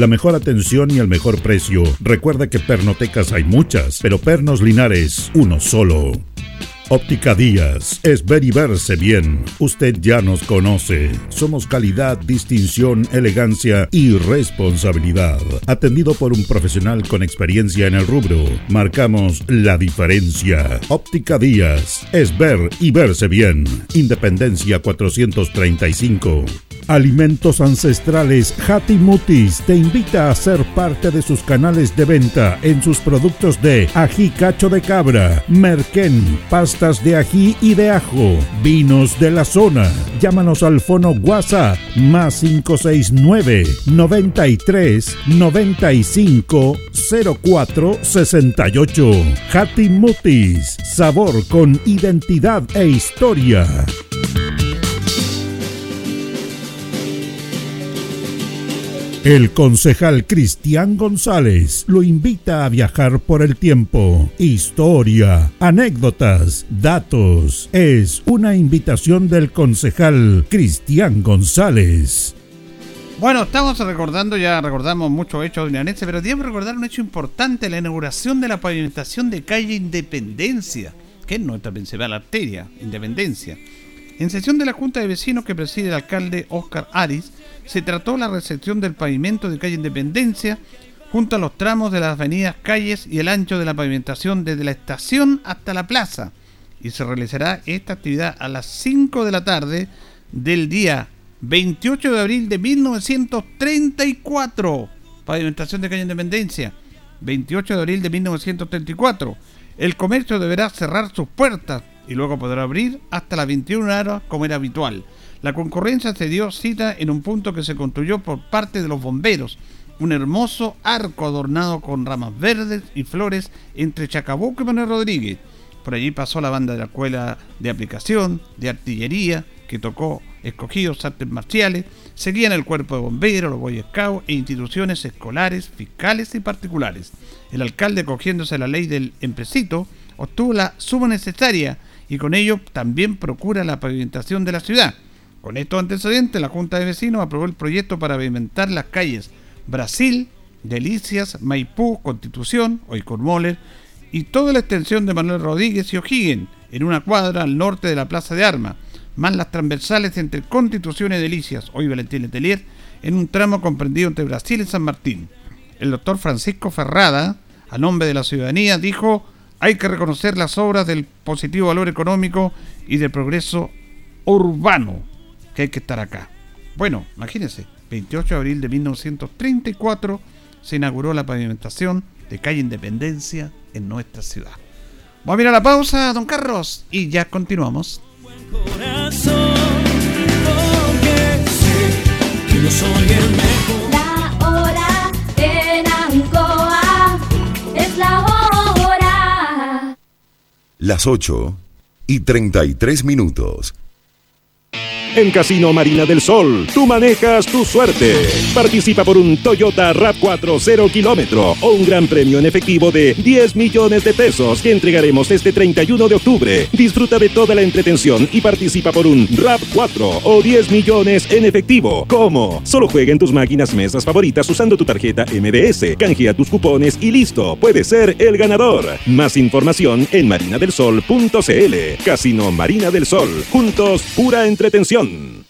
[0.00, 1.82] La mejor atención y el mejor precio.
[2.00, 6.12] Recuerda que pernotecas hay muchas, pero pernos Linares, uno solo.
[6.92, 9.44] Óptica Díaz es ver y verse bien.
[9.60, 11.12] Usted ya nos conoce.
[11.28, 15.38] Somos calidad, distinción, elegancia y responsabilidad.
[15.68, 20.80] Atendido por un profesional con experiencia en el rubro, marcamos la diferencia.
[20.88, 23.62] Óptica Díaz es ver y verse bien.
[23.94, 26.44] Independencia 435.
[26.90, 32.98] Alimentos Ancestrales Hatimutis te invita a ser parte de sus canales de venta en sus
[32.98, 36.40] productos de ají cacho de cabra, merquén,
[36.80, 39.86] de ají y de ajo, vinos de la zona.
[40.18, 46.78] Llámanos al fono WhatsApp más 569 93 95
[47.42, 49.10] 04 68.
[49.52, 53.66] Hatimutis, sabor con identidad e historia.
[59.24, 64.30] El concejal Cristian González lo invita a viajar por el tiempo.
[64.38, 67.68] Historia, anécdotas, datos.
[67.70, 72.34] Es una invitación del concejal Cristian González.
[73.18, 77.76] Bueno, estamos recordando, ya recordamos muchos hechos linarenses, pero debemos recordar un hecho importante, la
[77.76, 80.94] inauguración de la pavimentación de calle Independencia,
[81.26, 83.58] que es nuestra principal arteria, Independencia.
[84.18, 87.32] En sesión de la Junta de Vecinos que preside el alcalde Oscar Aris,
[87.70, 90.58] se trató la recepción del pavimento de calle Independencia
[91.12, 94.64] junto a los tramos de las avenidas calles y el ancho de la pavimentación desde
[94.64, 96.32] la estación hasta la plaza.
[96.80, 99.86] Y se realizará esta actividad a las 5 de la tarde
[100.32, 101.06] del día
[101.42, 104.88] 28 de abril de 1934.
[105.24, 106.72] Pavimentación de calle Independencia.
[107.20, 109.36] 28 de abril de 1934.
[109.78, 114.44] El comercio deberá cerrar sus puertas y luego podrá abrir hasta las 21 horas como
[114.44, 115.04] era habitual.
[115.42, 119.00] La concurrencia se dio cita en un punto que se construyó por parte de los
[119.00, 119.58] bomberos,
[119.98, 125.38] un hermoso arco adornado con ramas verdes y flores entre Chacabuco y Manuel Rodríguez.
[125.82, 131.04] Por allí pasó la banda de la escuela de aplicación, de artillería, que tocó escogidos
[131.04, 136.40] artes marciales, seguían el cuerpo de bomberos, los Boy Scouts e instituciones escolares, fiscales y
[136.40, 137.12] particulares.
[137.50, 139.86] El alcalde, cogiéndose la ley del empecito,
[140.18, 141.78] obtuvo la suma necesaria
[142.10, 144.94] y con ello también procura la pavimentación de la ciudad.
[145.40, 149.30] Con estos antecedentes, la Junta de Vecinos aprobó el proyecto para pavimentar las calles
[149.66, 150.28] Brasil,
[150.62, 153.56] Delicias, Maipú, Constitución, hoy Moller,
[154.12, 157.96] y toda la extensión de Manuel Rodríguez y O'Higgins, en una cuadra al norte de
[157.96, 158.76] la Plaza de Armas,
[159.16, 162.62] más las transversales entre Constitución y Delicias, hoy Valentín Letelier,
[163.02, 165.28] en un tramo comprendido entre Brasil y San Martín.
[165.78, 167.36] El doctor Francisco Ferrada,
[167.70, 169.24] a nombre de la ciudadanía, dijo
[169.58, 172.52] hay que reconocer las obras del positivo valor económico
[172.86, 173.70] y del progreso
[174.24, 175.09] urbano
[175.60, 176.30] que hay que estar acá.
[176.76, 180.18] Bueno, imagínense, 28 de abril de 1934
[180.62, 184.52] se inauguró la pavimentación de calle Independencia en nuestra ciudad.
[185.24, 188.00] Vamos a mirar la pausa, don Carlos, y ya continuamos.
[193.92, 197.18] La hora en Ancoa
[197.74, 199.96] es la hora.
[200.78, 201.54] Las 8
[202.06, 203.74] y 33 minutos.
[205.16, 208.14] En Casino Marina del Sol, tú manejas tu suerte.
[208.54, 213.56] Participa por un Toyota RAV4 0 kilómetro o un gran premio en efectivo de 10
[213.56, 216.68] millones de pesos que entregaremos este 31 de octubre.
[216.72, 222.04] Disfruta de toda la entretención y participa por un RAV4 o 10 millones en efectivo.
[222.06, 222.60] ¿Cómo?
[222.62, 225.96] Solo juega en tus máquinas mesas favoritas usando tu tarjeta MDS.
[225.98, 227.56] Canjea tus cupones y listo.
[227.56, 228.86] Puedes ser el ganador.
[229.06, 232.04] Más información en marinadelsol.cl.
[232.04, 233.28] Casino Marina del Sol.
[233.50, 234.99] Juntos, pura entretención.
[235.00, 235.49] 발견.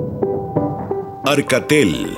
[1.23, 2.17] Arcatel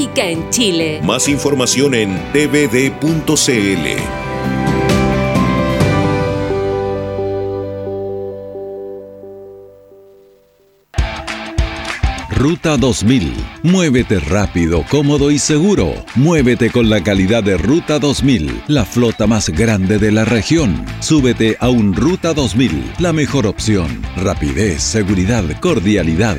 [0.00, 1.00] en Chile.
[1.02, 3.98] Más información en tvd.cl.
[12.30, 13.34] Ruta 2000.
[13.64, 15.92] Muévete rápido, cómodo y seguro.
[16.14, 20.84] Muévete con la calidad de Ruta 2000, la flota más grande de la región.
[21.00, 24.00] Súbete a un Ruta 2000, la mejor opción.
[24.16, 26.38] Rapidez, seguridad, cordialidad.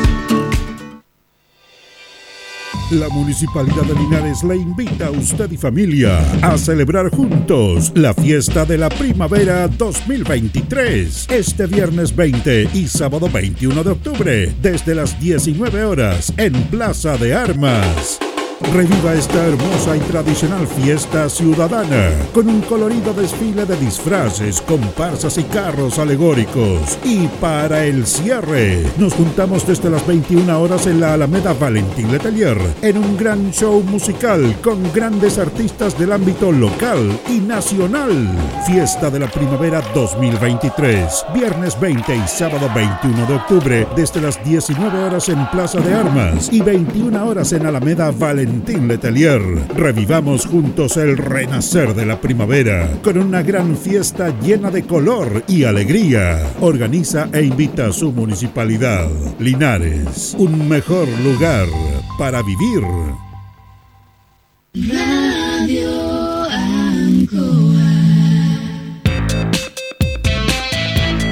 [2.91, 8.65] La Municipalidad de Linares le invita a usted y familia a celebrar juntos la fiesta
[8.65, 15.85] de la primavera 2023 este viernes 20 y sábado 21 de octubre desde las 19
[15.85, 18.19] horas en Plaza de Armas.
[18.69, 25.43] Reviva esta hermosa y tradicional fiesta ciudadana con un colorido desfile de disfraces, comparsas y
[25.43, 26.97] carros alegóricos.
[27.03, 32.57] Y para el cierre, nos juntamos desde las 21 horas en la Alameda Valentín Letelier
[32.81, 38.13] en un gran show musical con grandes artistas del ámbito local y nacional.
[38.65, 45.03] Fiesta de la Primavera 2023, viernes 20 y sábado 21 de octubre desde las 19
[45.03, 49.41] horas en Plaza de Armas y 21 horas en Alameda Valentín Letelier.
[49.75, 55.63] Revivamos juntos el renacer de la primavera con una gran fiesta llena de color y
[55.63, 56.51] alegría.
[56.59, 59.09] Organiza e invita a su municipalidad.
[59.39, 61.67] Linares, un mejor lugar
[62.17, 62.83] para vivir.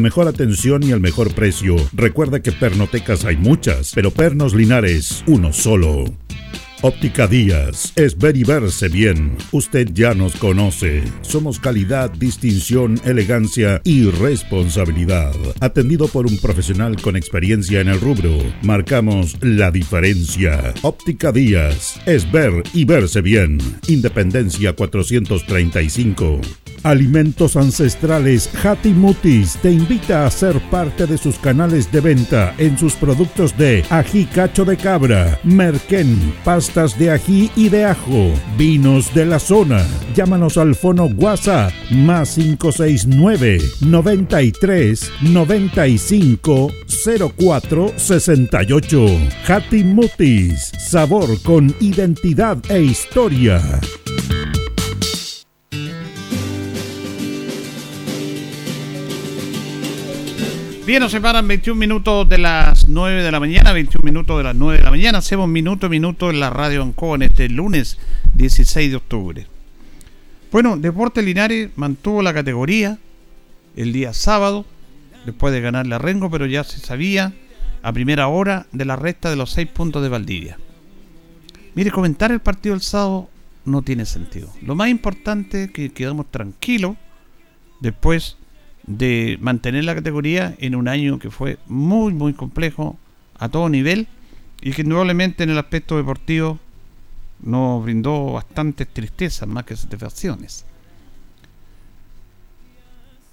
[0.00, 1.76] Mejor atención y el mejor precio.
[1.92, 6.04] Recuerda que pernotecas hay muchas, pero Pernos Linares, uno solo.
[6.82, 9.36] Óptica Díaz, es ver y verse bien.
[9.52, 11.02] Usted ya nos conoce.
[11.20, 15.34] Somos calidad, distinción, elegancia y responsabilidad.
[15.60, 18.30] Atendido por un profesional con experiencia en el rubro,
[18.62, 20.72] marcamos la diferencia.
[20.80, 23.58] Óptica Díaz, es ver y verse bien.
[23.86, 26.40] Independencia 435.
[26.82, 32.94] Alimentos Ancestrales Hatimutis te invita a ser parte de sus canales de venta en sus
[32.94, 36.32] productos de ají cacho de cabra, merquén,
[36.74, 39.84] de ají y de ajo, vinos de la zona.
[40.14, 46.70] Llámanos al fono WhatsApp más 569 93 95
[47.36, 49.06] 04 68.
[49.48, 53.60] Hatimutis, sabor con identidad e historia.
[60.86, 64.56] Bien, nos separan 21 minutos de las 9 de la mañana, 21 minutos de las
[64.56, 65.18] 9 de la mañana.
[65.18, 67.98] Hacemos minuto a minuto en la radio Ancoa en este lunes
[68.34, 69.46] 16 de octubre.
[70.50, 72.98] Bueno, Deportes Linares mantuvo la categoría
[73.76, 74.64] el día sábado,
[75.26, 77.34] después de ganarle a Rengo, pero ya se sabía
[77.82, 80.58] a primera hora de la resta de los 6 puntos de Valdivia.
[81.74, 83.28] Mire, comentar el partido del sábado
[83.66, 84.50] no tiene sentido.
[84.62, 86.96] Lo más importante es que quedamos tranquilos
[87.80, 88.38] después
[88.86, 92.98] de mantener la categoría en un año que fue muy muy complejo
[93.38, 94.08] a todo nivel
[94.60, 96.58] y que indudablemente en el aspecto deportivo
[97.42, 100.64] nos brindó bastantes tristezas más que satisfacciones.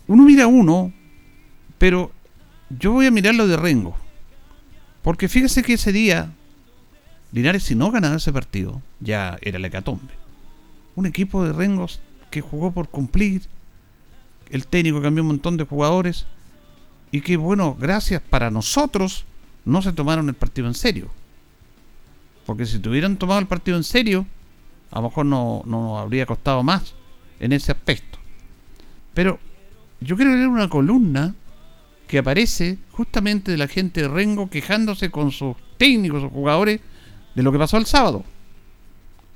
[0.07, 0.93] Uno mira uno,
[1.77, 2.11] pero
[2.69, 3.97] yo voy a mirar lo de Rengo.
[5.01, 6.31] Porque fíjese que ese día,
[7.31, 10.13] Linares si no ganaba ese partido, ya era la hecatombe.
[10.95, 11.99] Un equipo de Rengos
[12.31, 13.43] que jugó por cumplir,
[14.49, 16.25] el técnico cambió un montón de jugadores
[17.11, 19.25] y que bueno, gracias para nosotros
[19.65, 21.09] no se tomaron el partido en serio.
[22.45, 24.25] Porque si tuvieran tomado el partido en serio,
[24.91, 26.93] a lo mejor no, nos habría costado más
[27.39, 28.17] en ese aspecto.
[29.13, 29.39] Pero
[29.99, 31.35] yo quiero leer una columna
[32.07, 36.79] que aparece justamente de la gente de Rengo quejándose con sus técnicos o jugadores
[37.35, 38.23] de lo que pasó el sábado.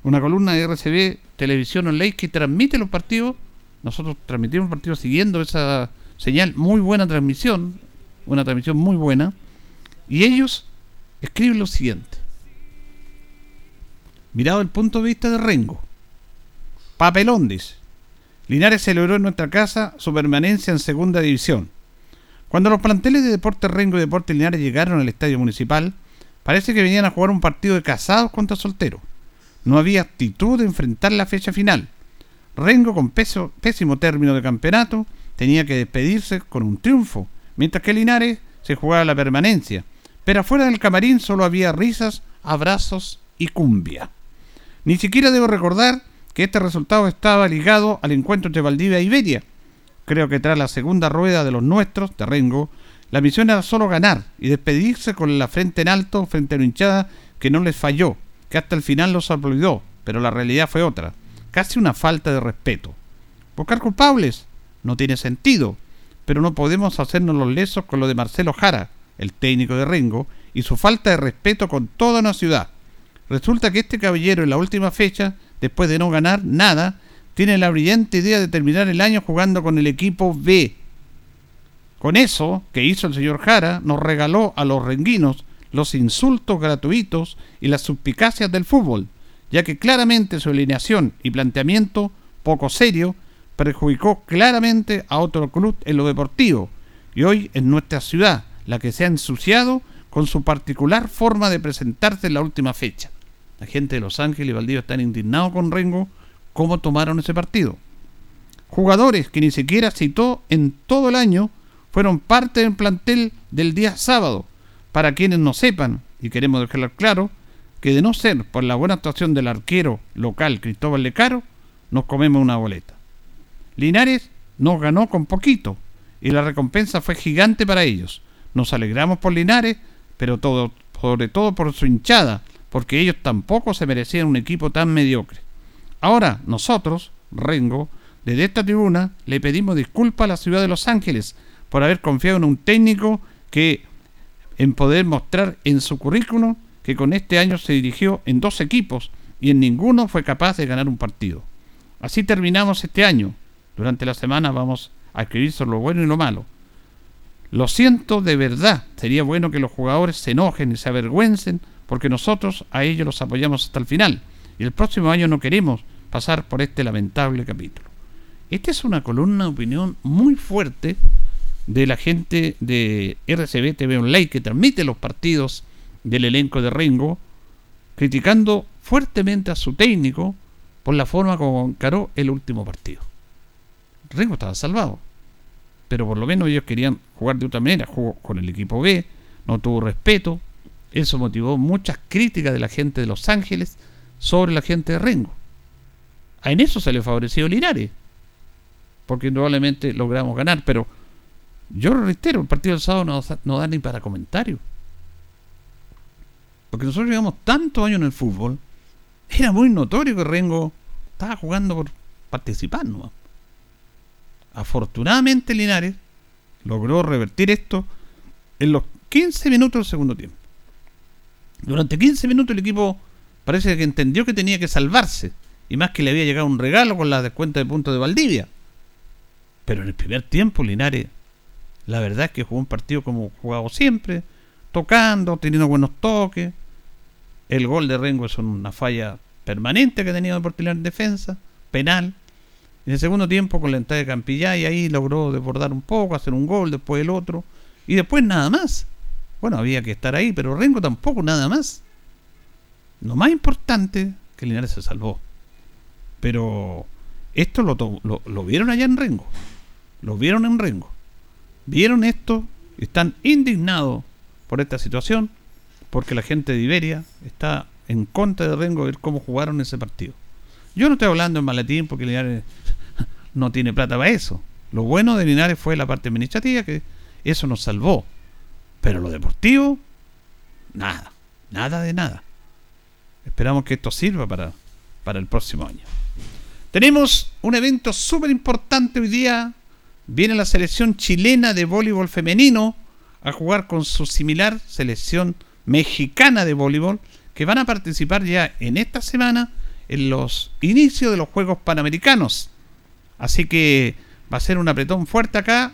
[0.03, 3.35] Una columna de RCB Televisión Online que transmite los partidos
[3.83, 7.79] nosotros transmitimos partido siguiendo esa señal, muy buena transmisión,
[8.25, 9.33] una transmisión muy buena,
[10.07, 10.65] y ellos
[11.21, 12.17] escriben lo siguiente.
[14.33, 15.81] Mirado el punto de vista de Rengo,
[16.97, 17.75] papelón dice,
[18.47, 21.69] Linares celebró en nuestra casa su permanencia en segunda división.
[22.49, 25.93] Cuando los planteles de Deporte Rengo y Deporte Linares llegaron al estadio municipal,
[26.43, 29.01] parece que venían a jugar un partido de casados contra solteros.
[29.63, 31.87] No había actitud de enfrentar la fecha final
[32.55, 38.39] Rengo, con pésimo término de campeonato, tenía que despedirse con un triunfo, mientras que Linares
[38.61, 39.83] se jugaba la permanencia.
[40.23, 44.09] Pero afuera del camarín solo había risas, abrazos y cumbia.
[44.83, 49.43] Ni siquiera debo recordar que este resultado estaba ligado al encuentro entre Valdivia e Iberia.
[50.05, 52.69] Creo que tras la segunda rueda de los nuestros, de Rengo,
[53.11, 56.65] la misión era solo ganar y despedirse con la frente en alto frente a una
[56.65, 58.17] hinchada que no les falló,
[58.49, 61.13] que hasta el final los aplaudió, pero la realidad fue otra
[61.51, 62.95] casi una falta de respeto.
[63.55, 64.47] Buscar culpables
[64.83, 65.77] no tiene sentido,
[66.25, 70.27] pero no podemos hacernos los lesos con lo de Marcelo Jara, el técnico de Rengo,
[70.53, 72.69] y su falta de respeto con toda una ciudad.
[73.29, 76.99] Resulta que este caballero en la última fecha, después de no ganar nada,
[77.33, 80.75] tiene la brillante idea de terminar el año jugando con el equipo B.
[81.99, 87.37] Con eso que hizo el señor Jara, nos regaló a los renguinos los insultos gratuitos
[87.61, 89.07] y las suspicacias del fútbol
[89.51, 92.11] ya que claramente su alineación y planteamiento
[92.43, 93.15] poco serio
[93.55, 96.69] perjudicó claramente a otro club en lo deportivo
[97.13, 101.59] y hoy en nuestra ciudad, la que se ha ensuciado con su particular forma de
[101.59, 103.11] presentarse en la última fecha.
[103.59, 106.07] La gente de Los Ángeles y Valdivia están indignados con Rengo
[106.53, 107.77] cómo tomaron ese partido.
[108.67, 111.49] Jugadores que ni siquiera citó en todo el año
[111.91, 114.45] fueron parte del plantel del día sábado.
[114.91, 117.29] Para quienes no sepan, y queremos dejarlo claro,
[117.81, 121.43] que de no ser por la buena actuación del arquero local Cristóbal Lecaro,
[121.89, 122.93] nos comemos una boleta.
[123.75, 125.75] Linares nos ganó con poquito
[126.21, 128.21] y la recompensa fue gigante para ellos.
[128.53, 129.77] Nos alegramos por Linares,
[130.17, 130.39] pero
[131.01, 135.39] sobre todo por su hinchada, porque ellos tampoco se merecían un equipo tan mediocre.
[135.99, 137.89] Ahora, nosotros, Rengo,
[138.23, 141.35] desde esta tribuna le pedimos disculpas a la ciudad de Los Ángeles
[141.69, 143.83] por haber confiado en un técnico que,
[144.57, 149.11] en poder mostrar en su currículum, que con este año se dirigió en dos equipos
[149.39, 151.43] y en ninguno fue capaz de ganar un partido.
[151.99, 153.33] Así terminamos este año.
[153.77, 156.45] Durante la semana vamos a escribir sobre lo bueno y lo malo.
[157.51, 158.85] Lo siento de verdad.
[158.95, 163.21] Sería bueno que los jugadores se enojen y se avergüencen porque nosotros a ellos los
[163.21, 164.21] apoyamos hasta el final.
[164.57, 167.89] Y el próximo año no queremos pasar por este lamentable capítulo.
[168.49, 170.95] Esta es una columna de opinión muy fuerte
[171.67, 175.63] de la gente de RCB TV Online que transmite los partidos
[176.03, 177.17] del elenco de Rengo,
[177.95, 180.35] criticando fuertemente a su técnico
[180.83, 183.01] por la forma como encaró el último partido.
[184.09, 184.99] Rengo estaba salvado.
[185.87, 187.85] Pero por lo menos ellos querían jugar de otra manera.
[187.85, 189.05] Jugó con el equipo B,
[189.45, 190.39] no tuvo respeto.
[190.91, 193.77] Eso motivó muchas críticas de la gente de Los Ángeles
[194.19, 195.33] sobre la gente de Rengo.
[196.43, 197.91] En eso se le favoreció Linares.
[199.05, 200.63] Porque indudablemente logramos ganar.
[200.65, 200.87] Pero
[201.69, 204.59] yo reitero, el partido del sábado no, no da ni para comentarios.
[206.71, 208.57] Porque nosotros llevamos tantos años en el fútbol.
[209.29, 210.71] Era muy notorio que Rengo
[211.11, 211.91] estaba jugando por
[212.31, 213.11] participar ¿no?
[214.53, 215.95] Afortunadamente Linares
[216.63, 217.85] logró revertir esto
[218.59, 220.35] en los 15 minutos del segundo tiempo.
[221.61, 222.99] Durante 15 minutos el equipo
[223.45, 225.33] parece que entendió que tenía que salvarse.
[225.69, 228.47] Y más que le había llegado un regalo con la descuenta de puntos de Valdivia.
[229.63, 231.07] Pero en el primer tiempo Linares,
[231.85, 234.23] la verdad es que jugó un partido como jugado siempre,
[234.71, 236.53] tocando, teniendo buenos toques.
[237.51, 241.37] El gol de Rengo es una falla permanente que tenido Deportivo en defensa,
[241.69, 242.13] penal.
[242.85, 246.15] En el segundo tiempo con la entrada de Campillá y ahí logró desbordar un poco,
[246.15, 247.43] hacer un gol, después el otro.
[247.87, 248.87] Y después nada más.
[249.41, 251.83] Bueno, había que estar ahí, pero Rengo tampoco nada más.
[253.01, 255.19] Lo más importante, que Linares se salvó.
[256.21, 256.85] Pero
[257.33, 257.75] esto lo,
[258.25, 259.27] lo, vieron allá en Rengo.
[260.01, 260.89] Lo vieron en Rengo.
[261.65, 262.45] Vieron esto,
[262.77, 264.05] están indignados
[264.47, 265.29] por esta situación,
[265.91, 270.13] porque la gente de Iberia está en contra de Rengo ver cómo jugaron ese partido.
[270.73, 272.43] Yo no estoy hablando en maletín porque Linares
[273.35, 274.41] no tiene plata para eso.
[274.71, 276.81] Lo bueno de Linares fue la parte administrativa, que
[277.23, 278.05] eso nos salvó.
[278.79, 279.77] Pero lo deportivo,
[280.73, 281.11] nada,
[281.51, 282.23] nada de nada.
[283.25, 284.53] Esperamos que esto sirva para,
[285.03, 285.83] para el próximo año.
[286.71, 289.53] Tenemos un evento súper importante hoy día.
[290.07, 292.77] Viene la selección chilena de voleibol femenino
[293.21, 295.35] a jugar con su similar selección
[295.71, 296.99] mexicana de voleibol
[297.33, 299.51] que van a participar ya en esta semana
[299.87, 302.49] en los inicios de los Juegos Panamericanos.
[303.17, 303.95] Así que
[304.31, 305.73] va a ser un apretón fuerte acá.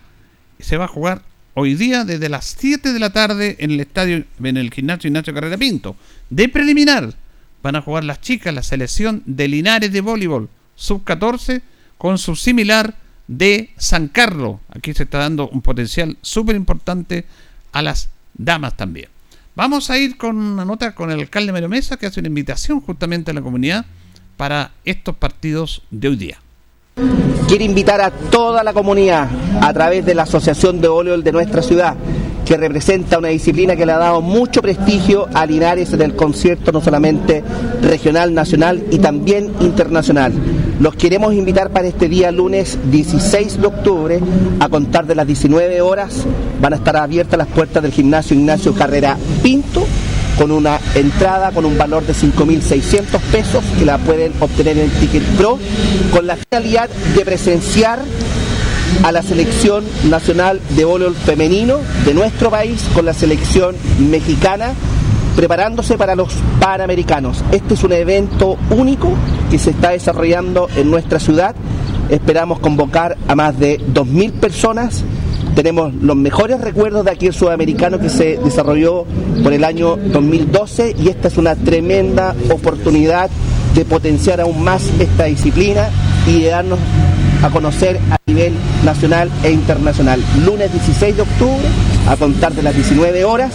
[0.59, 1.23] Se va a jugar
[1.55, 5.33] hoy día desde las 7 de la tarde en el estadio, en el gimnasio Ignacio
[5.33, 5.95] Carrera Pinto.
[6.29, 7.13] De preliminar
[7.63, 11.61] van a jugar las chicas, la selección de Linares de voleibol, sub 14,
[11.97, 12.95] con su similar
[13.27, 14.59] de San Carlos.
[14.69, 17.25] Aquí se está dando un potencial súper importante
[17.71, 19.09] a las damas también.
[19.57, 21.67] Vamos a ir con una nota con el alcalde Mario
[21.99, 23.87] que hace una invitación justamente a la comunidad
[24.37, 26.37] para estos partidos de hoy día.
[27.47, 29.27] Quiero invitar a toda la comunidad
[29.59, 31.95] a través de la Asociación de Óleo de nuestra ciudad
[32.47, 36.71] que representa una disciplina que le ha dado mucho prestigio a Linares en el concierto
[36.71, 37.43] no solamente
[37.81, 40.31] regional, nacional y también internacional.
[40.79, 44.19] Los queremos invitar para este día lunes 16 de octubre
[44.61, 46.25] a contar de las 19 horas.
[46.61, 49.85] Van a estar abiertas las puertas del gimnasio Ignacio Carrera Pinto
[50.37, 55.23] con una entrada con un valor de 5.600 pesos que la pueden obtener en Ticket
[55.35, 55.59] Pro
[56.13, 57.99] con la finalidad de presenciar
[59.03, 63.75] a la selección nacional de voleibol femenino de nuestro país con la selección
[64.09, 64.73] mexicana
[65.37, 66.29] preparándose para los
[66.59, 67.43] Panamericanos.
[67.51, 69.13] Este es un evento único
[69.51, 71.55] que se está desarrollando en nuestra ciudad.
[72.09, 75.03] Esperamos convocar a más de 2.000 personas.
[75.53, 79.05] Tenemos los mejores recuerdos de aquí el sudamericano que se desarrolló
[79.43, 83.29] por el año 2012 y esta es una tremenda oportunidad
[83.75, 85.89] de potenciar aún más esta disciplina
[86.25, 86.79] y de darnos
[87.41, 90.21] a conocer a nivel nacional e internacional.
[90.45, 91.67] Lunes 16 de octubre,
[92.07, 93.53] a contar de las 19 horas,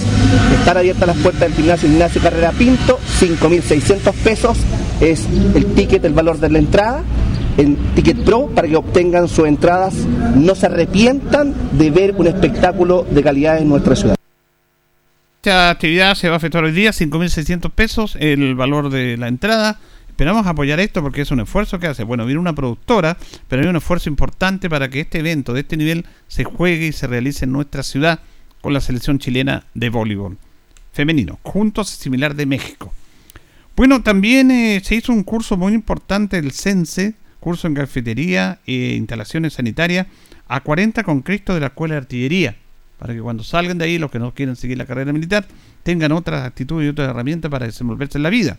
[0.59, 4.59] están abiertas las puertas del gimnasio Ignacio Carrera Pinto, 5.600 pesos
[5.01, 7.03] es el ticket, el valor de la entrada
[7.57, 9.95] en Ticket Pro para que obtengan sus entradas,
[10.35, 14.17] no se arrepientan de ver un espectáculo de calidad en nuestra ciudad.
[15.43, 19.81] Esta actividad se va a efectuar hoy día, 5.600 pesos el valor de la entrada.
[20.23, 22.05] Esperamos apoyar esto porque es un esfuerzo que hace.
[22.05, 23.17] Bueno, viene una productora,
[23.49, 26.93] pero hay un esfuerzo importante para que este evento de este nivel se juegue y
[26.93, 28.21] se realice en nuestra ciudad
[28.61, 30.39] con la selección chilena de voleibol
[30.93, 32.95] femenino, juntos similar de México.
[33.75, 38.95] Bueno, también eh, se hizo un curso muy importante del CENSE, curso en cafetería e
[38.95, 40.07] instalaciones sanitarias,
[40.47, 42.55] a 40 con Cristo de la Escuela de Artillería,
[43.01, 45.49] para que cuando salgan de ahí, los que no quieren seguir la carrera militar,
[45.83, 48.59] tengan otras actitudes y otras herramientas para desenvolverse en la vida.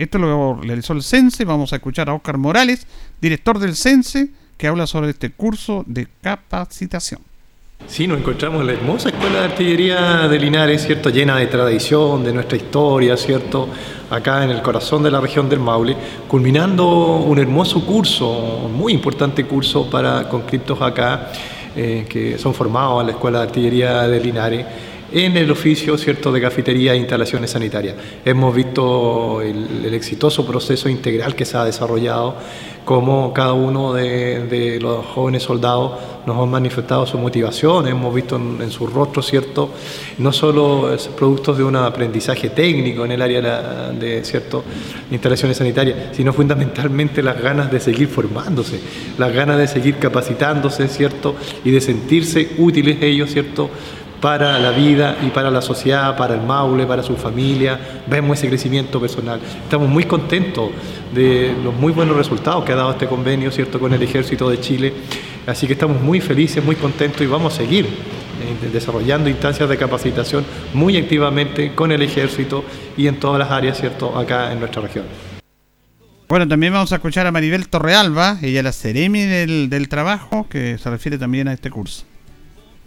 [0.00, 1.44] Esto lo realizó el CENSE.
[1.44, 2.86] Vamos a escuchar a Oscar Morales,
[3.20, 7.20] director del CENSE, que habla sobre este curso de capacitación.
[7.86, 11.10] Sí, nos encontramos en la hermosa Escuela de Artillería de Linares, ¿cierto?
[11.10, 13.68] Llena de tradición, de nuestra historia, ¿cierto?
[14.08, 15.94] Acá en el corazón de la región del Maule,
[16.26, 21.30] culminando un hermoso curso, un muy importante curso para conscriptos acá,
[21.76, 24.66] eh, que son formados en la Escuela de Artillería de Linares
[25.12, 27.96] en el oficio cierto de cafetería e instalaciones sanitarias.
[28.24, 32.36] Hemos visto el, exitoso proceso integral que se ha desarrollado,
[32.84, 35.92] como cada uno de, los jóvenes soldados
[36.26, 39.70] nos han manifestado su motivación, hemos visto en, su rostro, ¿cierto?
[40.18, 44.64] No solo productos de un aprendizaje técnico en el área de, ¿cierto?
[45.10, 48.80] instalaciones sanitarias, sino fundamentalmente las ganas de seguir formándose,
[49.18, 51.34] las ganas de seguir capacitándose, ¿cierto?
[51.64, 53.70] Y de sentirse útiles ellos, ¿cierto?
[54.20, 58.02] Para la vida y para la sociedad, para el Maule, para su familia.
[58.06, 59.40] Vemos ese crecimiento personal.
[59.62, 60.70] Estamos muy contentos
[61.14, 64.60] de los muy buenos resultados que ha dado este convenio, ¿cierto?, con el Ejército de
[64.60, 64.92] Chile.
[65.46, 69.76] Así que estamos muy felices, muy contentos y vamos a seguir eh, desarrollando instancias de
[69.76, 70.44] capacitación
[70.74, 72.64] muy activamente con el Ejército
[72.96, 75.06] y en todas las áreas, ¿cierto?, acá en nuestra región.
[76.28, 80.46] Bueno, también vamos a escuchar a Maribel Torrealba, ella es la Ceremi del, del trabajo,
[80.48, 82.04] que se refiere también a este curso.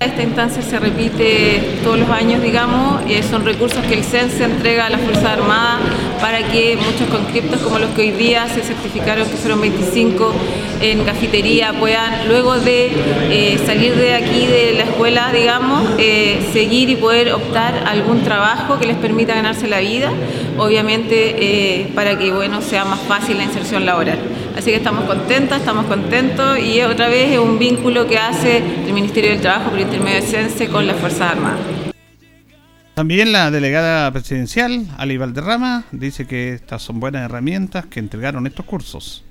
[0.04, 4.88] Esta instancia se repite todos los años, digamos, son recursos que el CEN se entrega
[4.88, 5.80] a las Fuerzas Armadas
[6.20, 10.34] para que muchos conscriptos como los que hoy día se certificaron, que fueron 25
[10.82, 12.92] en cafetería, puedan luego de
[13.32, 18.78] eh, salir de aquí de la escuela, digamos, eh, seguir y poder optar algún trabajo
[18.80, 20.12] que les permita ganarse la vida,
[20.58, 24.20] obviamente eh, para que bueno, sea más fácil la inserción laboral.
[24.56, 28.94] Así que estamos contentas, estamos contentos y otra vez es un vínculo que hace el
[28.94, 31.60] Ministerio del Trabajo por intermedio de CENSE con las Fuerzas Armadas.
[32.94, 38.66] También la delegada presidencial, Ali Valderrama, dice que estas son buenas herramientas que entregaron estos
[38.66, 39.24] cursos.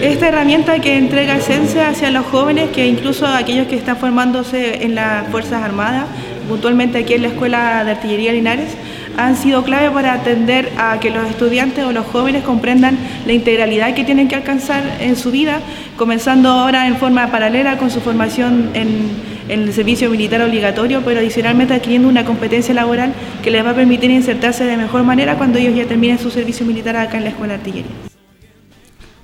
[0.00, 4.84] Esta herramienta que entrega el CENSE hacia los jóvenes, que incluso aquellos que están formándose
[4.84, 6.06] en las Fuerzas Armadas,
[6.48, 8.74] puntualmente aquí en la Escuela de Artillería Linares,
[9.16, 13.94] han sido clave para atender a que los estudiantes o los jóvenes comprendan la integralidad
[13.94, 15.60] que tienen que alcanzar en su vida,
[15.96, 21.74] comenzando ahora en forma paralela con su formación en, el servicio militar obligatorio, pero adicionalmente
[21.74, 25.74] adquiriendo una competencia laboral que les va a permitir insertarse de mejor manera cuando ellos
[25.74, 27.90] ya terminen su servicio militar acá en la Escuela de Artillería.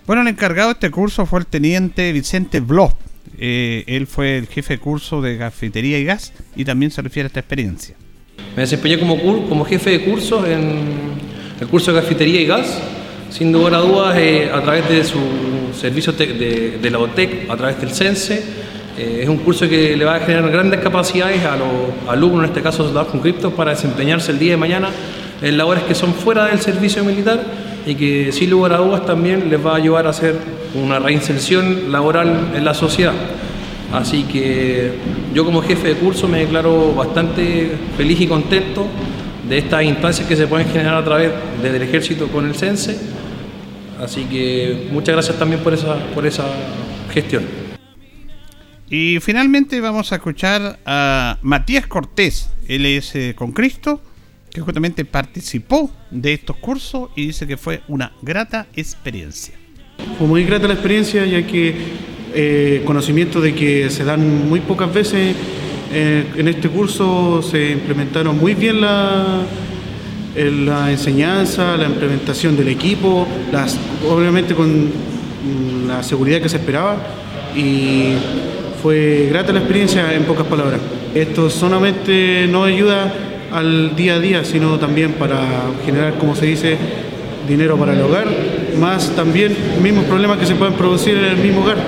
[0.07, 2.95] Bueno, el encargado de este curso fue el teniente Vicente Bloch.
[3.39, 7.27] Eh, él fue el jefe de curso de cafetería y gas y también se refiere
[7.27, 7.95] a esta experiencia.
[8.59, 10.81] Me desempeñé como, jefe de curso en
[11.61, 12.81] el curso de cafetería y gas,
[13.31, 15.21] sin lugar a dudas, eh, a través de su
[15.81, 18.43] servicio de, la OTEC, a través del CENSE.
[18.99, 21.69] Eh, es un curso que le va a generar grandes capacidades a los
[22.09, 24.89] alumnos, en este caso soldados con cripto, para desempeñarse el día de mañana
[25.41, 27.41] en labores que son fuera del servicio militar
[27.87, 30.35] y que sin lugar a dudas también les va a ayudar a hacer
[30.75, 33.15] una reinserción laboral en la sociedad.
[33.93, 34.93] Así que
[35.35, 38.87] yo como jefe de curso me declaro bastante feliz y contento
[39.49, 41.33] de estas instancias que se pueden generar a través
[41.63, 42.99] del ejército con el CENSE.
[44.01, 46.45] Así que muchas gracias también por esa, por esa
[47.13, 47.45] gestión.
[48.91, 54.01] Y finalmente vamos a escuchar a Matías Cortés, él es eh, con Cristo,
[54.51, 59.55] que justamente participó de estos cursos y dice que fue una grata experiencia.
[60.17, 61.75] Fue muy grata la experiencia ya que
[62.35, 65.35] eh, conocimiento de que se dan muy pocas veces.
[65.93, 69.41] Eh, en este curso se implementaron muy bien la,
[70.37, 74.91] la enseñanza, la implementación del equipo, las, obviamente con
[75.87, 76.97] la seguridad que se esperaba
[77.57, 78.13] y
[78.83, 80.81] fue grata la experiencia en pocas palabras.
[81.15, 83.13] Esto solamente no ayuda
[83.53, 85.41] al día a día, sino también para
[85.85, 86.77] generar, como se dice,
[87.49, 88.27] dinero para el hogar,
[88.79, 91.79] más también mismos problemas que se pueden producir en el mismo hogar.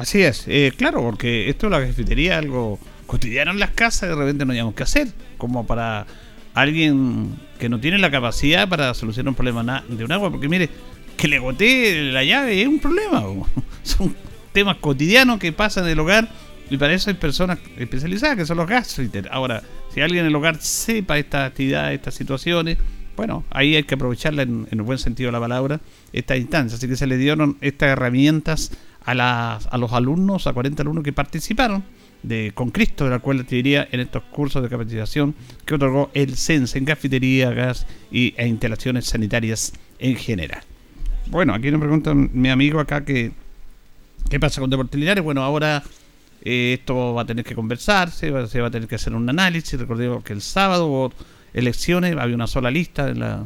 [0.00, 4.14] Así es, eh, claro, porque esto de la cafetería algo cotidiano en las casas, de
[4.14, 6.06] repente no hayamos que hacer, como para
[6.54, 10.70] alguien que no tiene la capacidad para solucionar un problema de un agua, porque mire,
[11.18, 13.24] que le gotee la llave es un problema,
[13.82, 14.16] son
[14.54, 16.30] temas cotidianos que pasan en el hogar
[16.70, 19.28] y para eso hay personas especializadas que son los gastrointers.
[19.30, 22.78] Ahora, si alguien en el hogar sepa estas actividades, estas situaciones,
[23.16, 25.78] bueno, ahí hay que aprovecharla en, en el buen sentido de la palabra,
[26.14, 26.78] esta instancia.
[26.78, 28.70] Así que se le dieron estas herramientas
[29.04, 31.84] a, a los alumnos, a 40 alumnos que participaron
[32.22, 35.34] de con Cristo de la cual te diría en estos cursos de capacitación
[35.64, 40.62] que otorgó el CENSE en cafetería, gas y, e instalaciones sanitarias en general.
[41.28, 43.32] Bueno, aquí nos pregunta mi amigo acá que
[44.28, 45.22] qué pasa con Deportes.
[45.22, 45.82] Bueno, ahora
[46.42, 49.78] eh, esto va a tener que conversarse, se va a tener que hacer un análisis.
[49.78, 51.12] Recordemos que el sábado hubo
[51.54, 53.44] elecciones, había una sola lista en la,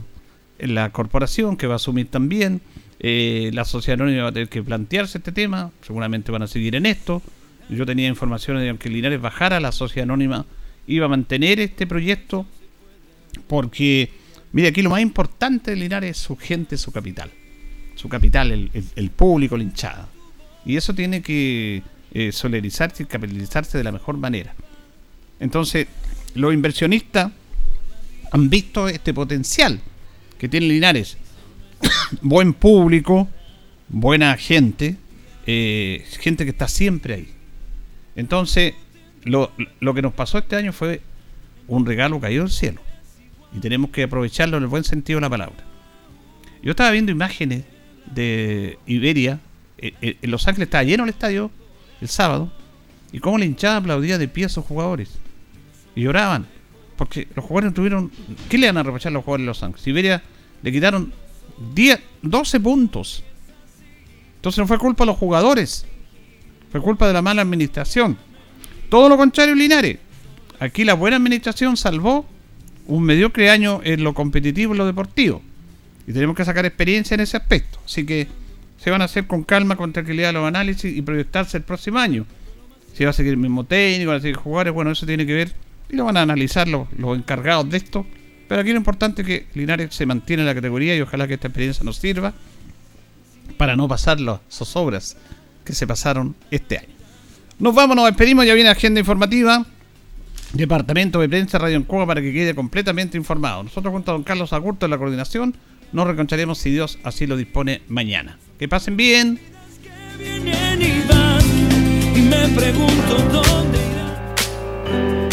[0.59, 2.61] en la corporación que va a asumir también.
[3.07, 6.75] Eh, la sociedad anónima va a tener que plantearse este tema, seguramente van a seguir
[6.75, 7.21] en esto.
[7.69, 10.47] Yo tenía informaciones de que Linares bajara, la sociedad anónima
[10.87, 12.47] iba a mantener este proyecto,
[13.47, 14.11] porque,
[14.53, 17.31] mire, aquí lo más importante de Linares es su gente, su capital.
[17.95, 20.09] Su capital, el, público, la hinchada.
[20.65, 21.83] Y eso tiene que
[22.15, 24.55] eh, y capitalizarse de la mejor manera.
[25.41, 25.89] Entonces,
[26.35, 27.31] los inversionistas
[28.33, 29.79] han visto este potencial
[30.39, 31.19] que tiene Linares.
[32.23, 33.29] Buen público,
[33.89, 34.97] buena gente,
[35.47, 37.29] eh, gente que está siempre ahí.
[38.17, 38.75] Entonces,
[39.25, 41.01] lo, lo que nos pasó este año fue
[41.69, 42.81] un regalo caído del cielo.
[43.55, 45.65] Y tenemos que aprovecharlo en el buen sentido de la palabra.
[46.63, 47.65] Yo estaba viendo imágenes
[48.13, 49.41] de Iberia.
[49.79, 51.51] Eh, eh, en Los Ángeles estaba lleno el estadio
[52.01, 52.53] el sábado.
[53.13, 55.11] Y cómo la hinchada aplaudía de pie a sus jugadores.
[55.95, 56.47] Y lloraban.
[56.97, 58.11] Porque los jugadores tuvieron.
[58.49, 59.87] ¿Qué le van a reprochar a los jugadores de Los Ángeles?
[59.87, 60.23] Iberia
[60.63, 61.13] le quitaron
[61.75, 63.25] 10, 12 puntos.
[64.37, 65.87] Entonces no fue culpa de los jugadores.
[66.71, 68.17] Fue culpa de la mala administración.
[68.89, 69.99] Todo lo contrario, Linares.
[70.61, 72.27] Aquí la buena administración salvó
[72.87, 75.43] un mediocre año en lo competitivo y lo deportivo.
[76.07, 77.79] Y tenemos que sacar experiencia en ese aspecto.
[77.85, 78.29] Así que
[78.79, 82.27] se van a hacer con calma, con tranquilidad los análisis y proyectarse el próximo año.
[82.93, 85.35] Si va a seguir el mismo técnico, van a seguir jugadores, bueno, eso tiene que
[85.35, 85.53] ver
[85.89, 88.07] y lo van a analizar los, los encargados de esto.
[88.49, 91.35] Pero aquí lo importante es que Linares se mantiene en la categoría y ojalá que
[91.35, 92.33] esta experiencia nos sirva
[93.57, 95.17] para no pasar las zozobras
[95.65, 96.95] que se pasaron este año.
[97.59, 99.65] Nos vamos, nos despedimos, ya viene agenda informativa.
[100.53, 103.63] Departamento de Prensa Radio Encuba para que quede completamente informado.
[103.63, 105.55] Nosotros junto a don Carlos Agurto en la coordinación
[105.93, 108.39] nos reconcharemos si Dios así lo dispone mañana.
[108.59, 109.41] Que pasen bien.